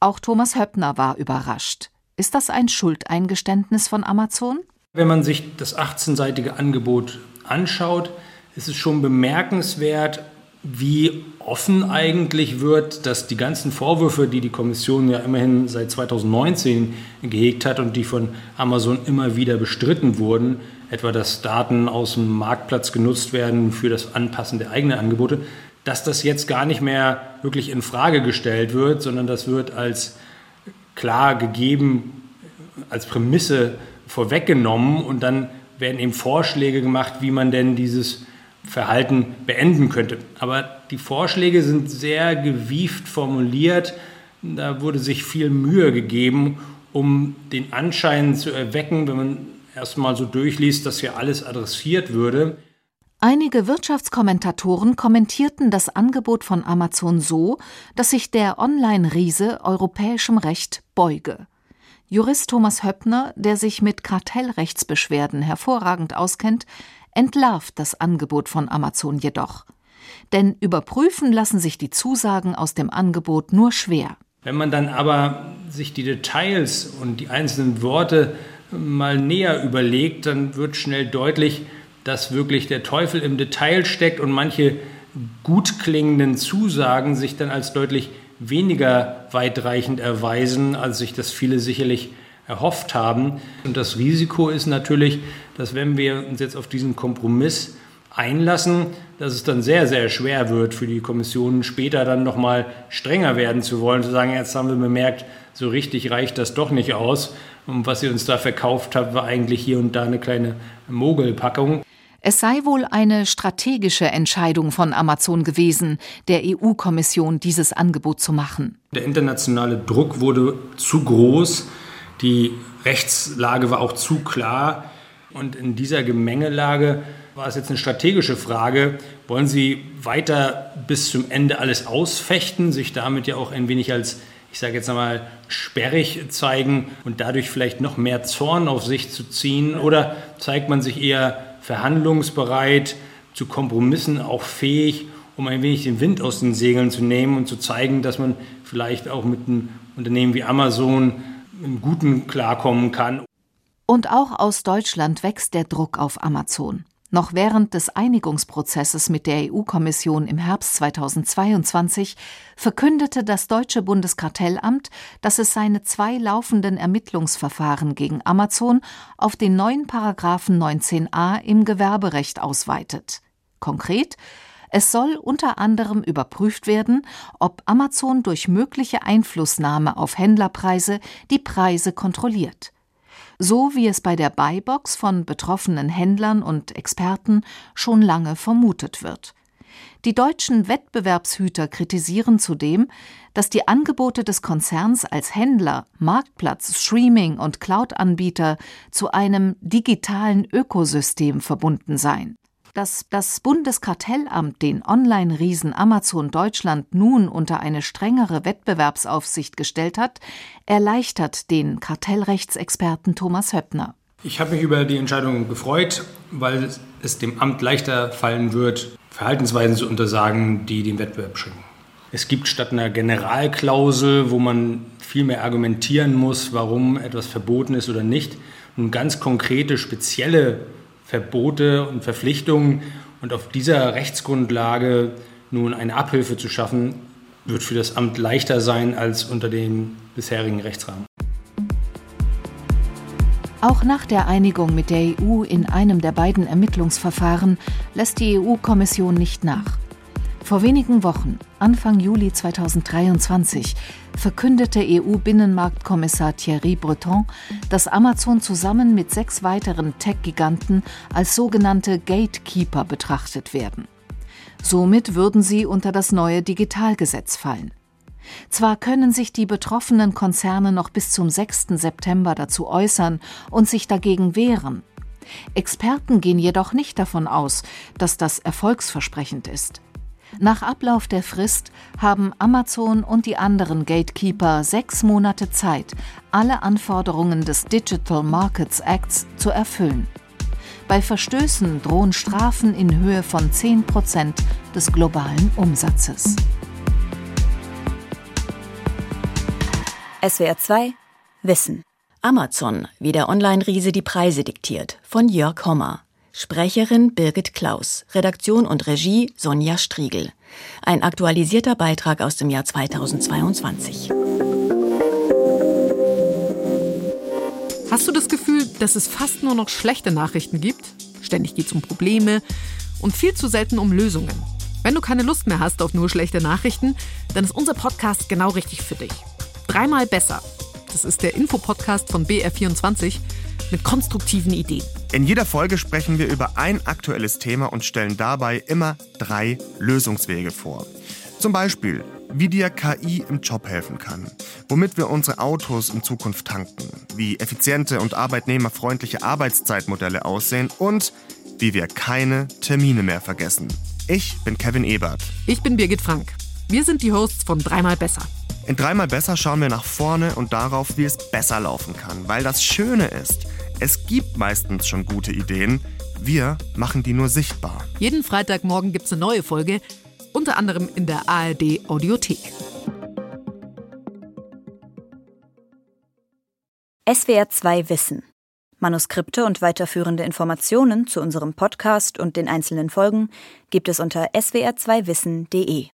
Auch 0.00 0.20
Thomas 0.20 0.54
Höppner 0.54 0.96
war 0.96 1.16
überrascht. 1.16 1.90
Ist 2.16 2.36
das 2.36 2.50
ein 2.50 2.68
Schuldeingeständnis 2.68 3.88
von 3.88 4.04
Amazon? 4.04 4.60
Wenn 4.92 5.08
man 5.08 5.24
sich 5.24 5.56
das 5.56 5.76
18-seitige 5.76 6.50
Angebot 6.50 7.18
anschaut, 7.42 8.10
ist 8.54 8.68
es 8.68 8.76
schon 8.76 9.02
bemerkenswert, 9.02 10.22
wie 10.62 11.24
offen 11.40 11.90
eigentlich 11.90 12.60
wird, 12.60 13.06
dass 13.06 13.26
die 13.26 13.36
ganzen 13.36 13.72
Vorwürfe, 13.72 14.28
die 14.28 14.40
die 14.40 14.50
Kommission 14.50 15.08
ja 15.08 15.18
immerhin 15.18 15.66
seit 15.66 15.90
2019 15.90 16.94
gehegt 17.22 17.66
hat 17.66 17.80
und 17.80 17.96
die 17.96 18.04
von 18.04 18.28
Amazon 18.56 19.00
immer 19.04 19.34
wieder 19.34 19.56
bestritten 19.56 20.18
wurden, 20.18 20.60
etwa 20.90 21.10
dass 21.10 21.42
Daten 21.42 21.88
aus 21.88 22.14
dem 22.14 22.28
Marktplatz 22.28 22.92
genutzt 22.92 23.32
werden 23.32 23.72
für 23.72 23.88
das 23.88 24.14
Anpassen 24.14 24.60
der 24.60 24.70
eigenen 24.70 24.98
Angebote, 24.98 25.40
dass 25.88 26.04
das 26.04 26.22
jetzt 26.22 26.46
gar 26.46 26.66
nicht 26.66 26.82
mehr 26.82 27.22
wirklich 27.40 27.70
in 27.70 27.80
Frage 27.80 28.20
gestellt 28.20 28.74
wird, 28.74 29.00
sondern 29.00 29.26
das 29.26 29.48
wird 29.48 29.70
als 29.70 30.18
klar 30.94 31.36
gegeben, 31.36 32.30
als 32.90 33.06
Prämisse 33.06 33.76
vorweggenommen 34.06 35.02
und 35.02 35.20
dann 35.20 35.48
werden 35.78 35.98
eben 35.98 36.12
Vorschläge 36.12 36.82
gemacht, 36.82 37.14
wie 37.20 37.30
man 37.30 37.50
denn 37.50 37.74
dieses 37.74 38.26
Verhalten 38.64 39.34
beenden 39.46 39.88
könnte. 39.88 40.18
Aber 40.38 40.68
die 40.90 40.98
Vorschläge 40.98 41.62
sind 41.62 41.90
sehr 41.90 42.36
gewieft 42.36 43.08
formuliert. 43.08 43.94
Da 44.42 44.82
wurde 44.82 44.98
sich 44.98 45.24
viel 45.24 45.48
Mühe 45.48 45.90
gegeben, 45.90 46.58
um 46.92 47.34
den 47.50 47.72
Anschein 47.72 48.34
zu 48.34 48.50
erwecken, 48.50 49.08
wenn 49.08 49.16
man 49.16 49.38
erstmal 49.74 50.16
so 50.16 50.26
durchliest, 50.26 50.84
dass 50.84 51.00
hier 51.00 51.16
alles 51.16 51.42
adressiert 51.42 52.12
würde. 52.12 52.58
Einige 53.20 53.66
Wirtschaftskommentatoren 53.66 54.94
kommentierten 54.94 55.72
das 55.72 55.88
Angebot 55.88 56.44
von 56.44 56.62
Amazon 56.62 57.20
so, 57.20 57.58
dass 57.96 58.10
sich 58.10 58.30
der 58.30 58.60
Online-Riese 58.60 59.58
europäischem 59.64 60.38
Recht 60.38 60.84
beuge. 60.94 61.48
Jurist 62.06 62.48
Thomas 62.50 62.84
Höppner, 62.84 63.32
der 63.34 63.56
sich 63.56 63.82
mit 63.82 64.04
Kartellrechtsbeschwerden 64.04 65.42
hervorragend 65.42 66.14
auskennt, 66.14 66.64
entlarvt 67.12 67.80
das 67.80 68.00
Angebot 68.00 68.48
von 68.48 68.68
Amazon 68.68 69.18
jedoch. 69.18 69.66
Denn 70.32 70.54
überprüfen 70.60 71.32
lassen 71.32 71.58
sich 71.58 71.76
die 71.76 71.90
Zusagen 71.90 72.54
aus 72.54 72.74
dem 72.74 72.88
Angebot 72.88 73.52
nur 73.52 73.72
schwer. 73.72 74.16
Wenn 74.44 74.54
man 74.54 74.70
dann 74.70 74.86
aber 74.86 75.56
sich 75.68 75.92
die 75.92 76.04
Details 76.04 76.86
und 77.00 77.18
die 77.18 77.30
einzelnen 77.30 77.82
Worte 77.82 78.36
mal 78.70 79.18
näher 79.18 79.64
überlegt, 79.64 80.26
dann 80.26 80.54
wird 80.54 80.76
schnell 80.76 81.06
deutlich, 81.06 81.66
dass 82.08 82.32
wirklich 82.32 82.66
der 82.66 82.82
Teufel 82.82 83.20
im 83.20 83.36
Detail 83.36 83.84
steckt 83.84 84.18
und 84.18 84.30
manche 84.30 84.76
gut 85.42 85.78
klingenden 85.78 86.38
Zusagen 86.38 87.14
sich 87.14 87.36
dann 87.36 87.50
als 87.50 87.74
deutlich 87.74 88.08
weniger 88.38 89.26
weitreichend 89.30 90.00
erweisen, 90.00 90.74
als 90.74 90.98
sich 90.98 91.12
das 91.12 91.30
viele 91.30 91.58
sicherlich 91.58 92.08
erhofft 92.46 92.94
haben. 92.94 93.42
Und 93.64 93.76
das 93.76 93.98
Risiko 93.98 94.48
ist 94.48 94.66
natürlich, 94.66 95.18
dass 95.58 95.74
wenn 95.74 95.98
wir 95.98 96.26
uns 96.26 96.40
jetzt 96.40 96.56
auf 96.56 96.66
diesen 96.66 96.96
Kompromiss 96.96 97.76
einlassen, 98.14 98.86
dass 99.18 99.34
es 99.34 99.44
dann 99.44 99.60
sehr, 99.60 99.86
sehr 99.86 100.08
schwer 100.08 100.48
wird 100.48 100.72
für 100.74 100.86
die 100.86 101.00
Kommission 101.00 101.62
später 101.62 102.06
dann 102.06 102.22
nochmal 102.22 102.64
strenger 102.88 103.36
werden 103.36 103.60
zu 103.60 103.82
wollen, 103.82 104.02
zu 104.02 104.10
sagen, 104.10 104.32
jetzt 104.32 104.54
haben 104.54 104.68
wir 104.68 104.76
bemerkt, 104.76 105.26
so 105.52 105.68
richtig 105.68 106.10
reicht 106.10 106.38
das 106.38 106.54
doch 106.54 106.70
nicht 106.70 106.94
aus. 106.94 107.34
Und 107.66 107.84
was 107.84 108.02
ihr 108.02 108.10
uns 108.10 108.24
da 108.24 108.38
verkauft 108.38 108.96
habt, 108.96 109.12
war 109.12 109.24
eigentlich 109.24 109.60
hier 109.60 109.78
und 109.78 109.94
da 109.94 110.04
eine 110.04 110.18
kleine 110.18 110.54
Mogelpackung. 110.88 111.82
Es 112.20 112.40
sei 112.40 112.64
wohl 112.64 112.84
eine 112.84 113.26
strategische 113.26 114.06
Entscheidung 114.06 114.72
von 114.72 114.92
Amazon 114.92 115.44
gewesen, 115.44 115.98
der 116.26 116.42
EU-Kommission 116.44 117.38
dieses 117.38 117.72
Angebot 117.72 118.20
zu 118.20 118.32
machen. 118.32 118.76
Der 118.92 119.04
internationale 119.04 119.78
Druck 119.78 120.20
wurde 120.20 120.54
zu 120.76 121.04
groß, 121.04 121.68
die 122.20 122.50
Rechtslage 122.84 123.70
war 123.70 123.80
auch 123.80 123.92
zu 123.92 124.20
klar. 124.20 124.90
Und 125.32 125.54
in 125.54 125.76
dieser 125.76 126.02
Gemengelage 126.02 127.02
war 127.36 127.46
es 127.46 127.54
jetzt 127.54 127.68
eine 127.68 127.78
strategische 127.78 128.36
Frage. 128.36 128.98
Wollen 129.28 129.46
Sie 129.46 129.84
weiter 130.02 130.72
bis 130.88 131.10
zum 131.10 131.30
Ende 131.30 131.60
alles 131.60 131.86
ausfechten, 131.86 132.72
sich 132.72 132.92
damit 132.92 133.28
ja 133.28 133.36
auch 133.36 133.52
ein 133.52 133.68
wenig 133.68 133.92
als, 133.92 134.20
ich 134.50 134.58
sage 134.58 134.74
jetzt 134.74 134.88
einmal, 134.88 135.20
sperrig 135.46 136.20
zeigen 136.30 136.90
und 137.04 137.20
dadurch 137.20 137.48
vielleicht 137.48 137.80
noch 137.80 137.96
mehr 137.96 138.24
Zorn 138.24 138.66
auf 138.66 138.84
sich 138.84 139.12
zu 139.12 139.22
ziehen? 139.22 139.78
Oder 139.78 140.16
zeigt 140.38 140.68
man 140.68 140.82
sich 140.82 141.00
eher 141.00 141.47
verhandlungsbereit, 141.68 142.96
zu 143.34 143.44
Kompromissen 143.44 144.22
auch 144.22 144.40
fähig, 144.40 145.06
um 145.36 145.48
ein 145.48 145.60
wenig 145.60 145.84
den 145.84 146.00
Wind 146.00 146.22
aus 146.22 146.40
den 146.40 146.54
Segeln 146.54 146.90
zu 146.90 147.04
nehmen 147.04 147.36
und 147.36 147.46
zu 147.46 147.58
zeigen, 147.58 148.00
dass 148.00 148.18
man 148.18 148.36
vielleicht 148.64 149.06
auch 149.06 149.22
mit 149.26 149.46
einem 149.46 149.68
Unternehmen 149.94 150.32
wie 150.32 150.44
Amazon 150.44 151.22
im 151.62 151.82
Guten 151.82 152.26
klarkommen 152.26 152.90
kann? 152.90 153.22
Und 153.84 154.10
auch 154.10 154.38
aus 154.38 154.62
Deutschland 154.62 155.22
wächst 155.22 155.52
der 155.52 155.64
Druck 155.64 155.98
auf 155.98 156.22
Amazon. 156.24 156.86
Noch 157.10 157.32
während 157.32 157.72
des 157.72 157.88
Einigungsprozesses 157.88 159.08
mit 159.08 159.26
der 159.26 159.50
EU-Kommission 159.50 160.26
im 160.26 160.36
Herbst 160.36 160.74
2022 160.74 162.16
verkündete 162.54 163.24
das 163.24 163.46
deutsche 163.46 163.80
Bundeskartellamt, 163.80 164.90
dass 165.22 165.38
es 165.38 165.54
seine 165.54 165.82
zwei 165.82 166.18
laufenden 166.18 166.76
Ermittlungsverfahren 166.76 167.94
gegen 167.94 168.20
Amazon 168.24 168.82
auf 169.16 169.36
den 169.36 169.56
neuen 169.56 169.86
Paragraphen 169.86 170.62
19a 170.62 171.40
im 171.42 171.64
Gewerberecht 171.64 172.42
ausweitet. 172.42 173.22
Konkret 173.58 174.16
es 174.70 174.92
soll 174.92 175.16
unter 175.16 175.56
anderem 175.56 176.02
überprüft 176.02 176.66
werden, 176.66 177.06
ob 177.38 177.62
Amazon 177.64 178.22
durch 178.22 178.48
mögliche 178.48 179.02
Einflussnahme 179.02 179.96
auf 179.96 180.18
Händlerpreise 180.18 181.00
die 181.30 181.38
Preise 181.38 181.92
kontrolliert 181.92 182.74
so 183.38 183.70
wie 183.74 183.86
es 183.86 184.00
bei 184.00 184.16
der 184.16 184.30
Buybox 184.30 184.96
von 184.96 185.24
betroffenen 185.24 185.88
Händlern 185.88 186.42
und 186.42 186.76
Experten 186.76 187.42
schon 187.74 188.02
lange 188.02 188.36
vermutet 188.36 189.02
wird. 189.02 189.34
Die 190.04 190.14
deutschen 190.14 190.68
Wettbewerbshüter 190.68 191.68
kritisieren 191.68 192.38
zudem, 192.38 192.88
dass 193.34 193.50
die 193.50 193.68
Angebote 193.68 194.24
des 194.24 194.42
Konzerns 194.42 195.04
als 195.04 195.34
Händler, 195.34 195.86
Marktplatz, 195.98 196.80
Streaming 196.80 197.38
und 197.38 197.60
Cloud-Anbieter 197.60 198.58
zu 198.90 199.10
einem 199.10 199.56
digitalen 199.60 200.46
Ökosystem 200.52 201.40
verbunden 201.40 201.98
seien 201.98 202.36
dass 202.74 203.06
das 203.10 203.40
Bundeskartellamt 203.40 204.62
den 204.62 204.82
Online-Riesen 204.84 205.74
Amazon 205.74 206.30
Deutschland 206.30 206.94
nun 206.94 207.28
unter 207.28 207.60
eine 207.60 207.82
strengere 207.82 208.44
Wettbewerbsaufsicht 208.44 209.56
gestellt 209.56 209.98
hat, 209.98 210.20
erleichtert 210.66 211.50
den 211.50 211.80
Kartellrechtsexperten 211.80 213.14
Thomas 213.14 213.52
Höppner. 213.52 213.94
Ich 214.22 214.40
habe 214.40 214.52
mich 214.52 214.62
über 214.62 214.84
die 214.84 214.96
Entscheidung 214.96 215.48
gefreut, 215.48 216.04
weil 216.30 216.68
es 217.02 217.18
dem 217.18 217.40
Amt 217.40 217.62
leichter 217.62 218.10
fallen 218.10 218.52
wird, 218.52 218.98
Verhaltensweisen 219.10 219.76
zu 219.76 219.88
untersagen, 219.88 220.66
die 220.66 220.82
den 220.82 220.98
Wettbewerb 220.98 221.38
schränken. 221.38 221.62
Es 222.10 222.26
gibt 222.26 222.48
statt 222.48 222.72
einer 222.72 222.90
Generalklausel, 222.90 224.30
wo 224.30 224.38
man 224.38 224.86
viel 224.98 225.24
mehr 225.24 225.44
argumentieren 225.44 226.14
muss, 226.14 226.52
warum 226.52 226.96
etwas 226.96 227.26
verboten 227.26 227.74
ist 227.74 227.88
oder 227.88 228.02
nicht, 228.02 228.36
nun 228.76 228.90
ganz 228.90 229.20
konkrete, 229.20 229.76
spezielle 229.76 230.60
Verbote 231.08 231.88
und 231.88 232.04
Verpflichtungen. 232.04 232.82
Und 233.22 233.32
auf 233.32 233.48
dieser 233.48 233.94
Rechtsgrundlage 233.94 235.12
nun 235.50 235.72
eine 235.72 235.94
Abhilfe 235.96 236.36
zu 236.36 236.50
schaffen, 236.50 236.96
wird 237.46 237.62
für 237.62 237.74
das 237.74 237.96
Amt 237.96 238.18
leichter 238.18 238.60
sein 238.60 238.94
als 238.94 239.24
unter 239.24 239.48
dem 239.48 239.96
bisherigen 240.14 240.60
Rechtsrahmen. 240.60 241.06
Auch 243.62 243.84
nach 243.84 244.04
der 244.04 244.28
Einigung 244.28 244.74
mit 244.74 244.90
der 244.90 245.14
EU 245.18 245.44
in 245.44 245.64
einem 245.66 246.02
der 246.02 246.12
beiden 246.12 246.46
Ermittlungsverfahren 246.46 247.56
lässt 247.94 248.20
die 248.20 248.38
EU-Kommission 248.38 249.14
nicht 249.14 249.44
nach. 249.44 249.78
Vor 250.48 250.62
wenigen 250.62 251.02
Wochen, 251.02 251.38
Anfang 251.58 252.00
Juli 252.00 252.32
2023, 252.32 253.76
verkündete 254.16 254.80
EU-Binnenmarktkommissar 254.80 256.36
Thierry 256.36 256.74
Breton, 256.74 257.26
dass 257.68 257.86
Amazon 257.86 258.40
zusammen 258.40 258.94
mit 258.94 259.10
sechs 259.10 259.42
weiteren 259.42 259.98
Tech-Giganten 259.98 260.84
als 261.12 261.34
sogenannte 261.34 261.98
Gatekeeper 261.98 262.84
betrachtet 262.84 263.52
werden. 263.52 263.88
Somit 264.62 265.14
würden 265.14 265.42
sie 265.42 265.66
unter 265.66 265.92
das 265.92 266.12
neue 266.12 266.42
Digitalgesetz 266.42 267.36
fallen. 267.36 267.74
Zwar 268.48 268.76
können 268.76 269.12
sich 269.12 269.34
die 269.34 269.44
betroffenen 269.44 270.14
Konzerne 270.14 270.72
noch 270.72 270.88
bis 270.88 271.10
zum 271.10 271.28
6. 271.28 271.66
September 271.72 272.34
dazu 272.34 272.66
äußern 272.66 273.20
und 273.50 273.68
sich 273.68 273.86
dagegen 273.86 274.34
wehren. 274.34 274.82
Experten 275.52 276.22
gehen 276.22 276.38
jedoch 276.38 276.72
nicht 276.72 276.98
davon 276.98 277.26
aus, 277.26 277.64
dass 277.98 278.16
das 278.16 278.38
erfolgsversprechend 278.38 279.46
ist. 279.46 279.82
Nach 280.38 280.62
Ablauf 280.62 281.08
der 281.08 281.22
Frist 281.22 281.72
haben 281.98 282.32
Amazon 282.38 283.02
und 283.02 283.26
die 283.26 283.36
anderen 283.36 283.86
Gatekeeper 283.86 284.62
sechs 284.62 285.02
Monate 285.02 285.50
Zeit, 285.50 285.92
alle 286.30 286.62
Anforderungen 286.62 287.44
des 287.44 287.64
Digital 287.64 288.22
Markets 288.22 288.80
Acts 288.80 289.26
zu 289.36 289.50
erfüllen. 289.50 290.06
Bei 290.86 291.02
Verstößen 291.02 291.82
drohen 291.82 292.12
Strafen 292.12 292.74
in 292.74 292.98
Höhe 292.98 293.22
von 293.22 293.50
10 293.52 293.84
Prozent 293.84 294.38
des 294.74 294.92
globalen 294.92 295.50
Umsatzes. 295.56 296.36
SWR 300.26 300.56
2 300.56 300.94
Wissen. 301.42 301.82
Amazon, 302.20 302.88
wie 302.98 303.12
der 303.12 303.28
Online-Riese 303.28 303.92
die 303.92 304.02
Preise 304.02 304.44
diktiert, 304.44 304.98
von 305.02 305.28
Jörg 305.28 305.64
Hommer. 305.64 306.02
Sprecherin 306.40 307.16
Birgit 307.16 307.52
Klaus, 307.52 308.06
Redaktion 308.14 308.64
und 308.64 308.86
Regie 308.86 309.32
Sonja 309.36 309.76
Striegel. 309.76 310.30
Ein 310.82 311.02
aktualisierter 311.02 311.74
Beitrag 311.74 312.20
aus 312.20 312.36
dem 312.36 312.48
Jahr 312.48 312.64
2022. 312.64 314.12
Hast 317.90 318.06
du 318.06 318.12
das 318.12 318.28
Gefühl, 318.28 318.64
dass 318.78 318.94
es 318.94 319.08
fast 319.08 319.42
nur 319.42 319.56
noch 319.56 319.68
schlechte 319.68 320.12
Nachrichten 320.12 320.60
gibt? 320.60 320.84
Ständig 321.22 321.56
geht 321.56 321.66
es 321.66 321.72
um 321.72 321.82
Probleme 321.82 322.40
und 323.00 323.16
viel 323.16 323.34
zu 323.34 323.48
selten 323.48 323.80
um 323.80 323.90
Lösungen. 323.90 324.40
Wenn 324.84 324.94
du 324.94 325.00
keine 325.00 325.24
Lust 325.24 325.48
mehr 325.48 325.58
hast 325.58 325.82
auf 325.82 325.92
nur 325.92 326.08
schlechte 326.08 326.40
Nachrichten, 326.40 326.94
dann 327.34 327.42
ist 327.42 327.50
unser 327.50 327.74
Podcast 327.74 328.28
genau 328.28 328.50
richtig 328.50 328.82
für 328.82 328.94
dich. 328.94 329.10
Dreimal 329.66 330.06
besser. 330.06 330.40
Das 330.92 331.04
ist 331.04 331.24
der 331.24 331.34
Infopodcast 331.34 332.12
von 332.12 332.24
BR24 332.28 333.16
mit 333.72 333.82
konstruktiven 333.82 334.52
Ideen. 334.52 334.84
In 335.10 335.24
jeder 335.24 335.46
Folge 335.46 335.78
sprechen 335.78 336.18
wir 336.18 336.28
über 336.28 336.58
ein 336.58 336.86
aktuelles 336.86 337.38
Thema 337.38 337.72
und 337.72 337.82
stellen 337.82 338.18
dabei 338.18 338.62
immer 338.66 338.96
drei 339.18 339.56
Lösungswege 339.78 340.50
vor. 340.50 340.86
Zum 341.38 341.50
Beispiel, 341.50 342.04
wie 342.30 342.48
dir 342.48 342.68
KI 342.68 343.24
im 343.26 343.40
Job 343.40 343.66
helfen 343.66 343.96
kann, 343.98 344.30
womit 344.68 344.98
wir 344.98 345.08
unsere 345.08 345.38
Autos 345.38 345.88
in 345.88 346.02
Zukunft 346.02 346.46
tanken, 346.46 346.84
wie 347.16 347.38
effiziente 347.38 348.00
und 348.00 348.12
arbeitnehmerfreundliche 348.12 349.22
Arbeitszeitmodelle 349.22 350.26
aussehen 350.26 350.68
und 350.78 351.14
wie 351.58 351.72
wir 351.72 351.86
keine 351.86 352.46
Termine 352.60 353.02
mehr 353.02 353.22
vergessen. 353.22 353.68
Ich 354.08 354.36
bin 354.44 354.58
Kevin 354.58 354.84
Ebert. 354.84 355.22
Ich 355.46 355.62
bin 355.62 355.78
Birgit 355.78 356.02
Frank. 356.02 356.34
Wir 356.68 356.84
sind 356.84 357.00
die 357.00 357.12
Hosts 357.12 357.44
von 357.44 357.58
Dreimal 357.60 357.96
Besser. 357.96 358.22
In 358.66 358.76
Dreimal 358.76 359.08
Besser 359.08 359.38
schauen 359.38 359.62
wir 359.62 359.70
nach 359.70 359.84
vorne 359.84 360.34
und 360.34 360.52
darauf, 360.52 360.98
wie 360.98 361.04
es 361.04 361.16
besser 361.30 361.60
laufen 361.60 361.96
kann. 361.96 362.28
Weil 362.28 362.42
das 362.42 362.62
Schöne 362.62 363.06
ist, 363.06 363.46
es 363.80 364.06
gibt 364.06 364.36
meistens 364.36 364.86
schon 364.88 365.04
gute 365.04 365.32
Ideen, 365.32 365.80
wir 366.20 366.58
machen 366.76 367.02
die 367.02 367.12
nur 367.12 367.28
sichtbar. 367.28 367.84
Jeden 367.98 368.24
Freitagmorgen 368.24 368.92
gibt 368.92 369.06
es 369.06 369.12
eine 369.12 369.20
neue 369.20 369.42
Folge, 369.42 369.80
unter 370.32 370.56
anderem 370.56 370.88
in 370.94 371.06
der 371.06 371.28
ARD 371.28 371.88
Audiothek. 371.88 372.52
SWR 377.08 377.48
2 377.48 377.88
Wissen. 377.88 378.22
Manuskripte 378.80 379.44
und 379.44 379.60
weiterführende 379.62 380.22
Informationen 380.22 381.06
zu 381.06 381.20
unserem 381.20 381.54
Podcast 381.54 382.20
und 382.20 382.36
den 382.36 382.48
einzelnen 382.48 382.90
Folgen 382.90 383.30
gibt 383.70 383.88
es 383.88 383.98
unter 383.98 384.30
swr2wissen.de. 384.34 385.88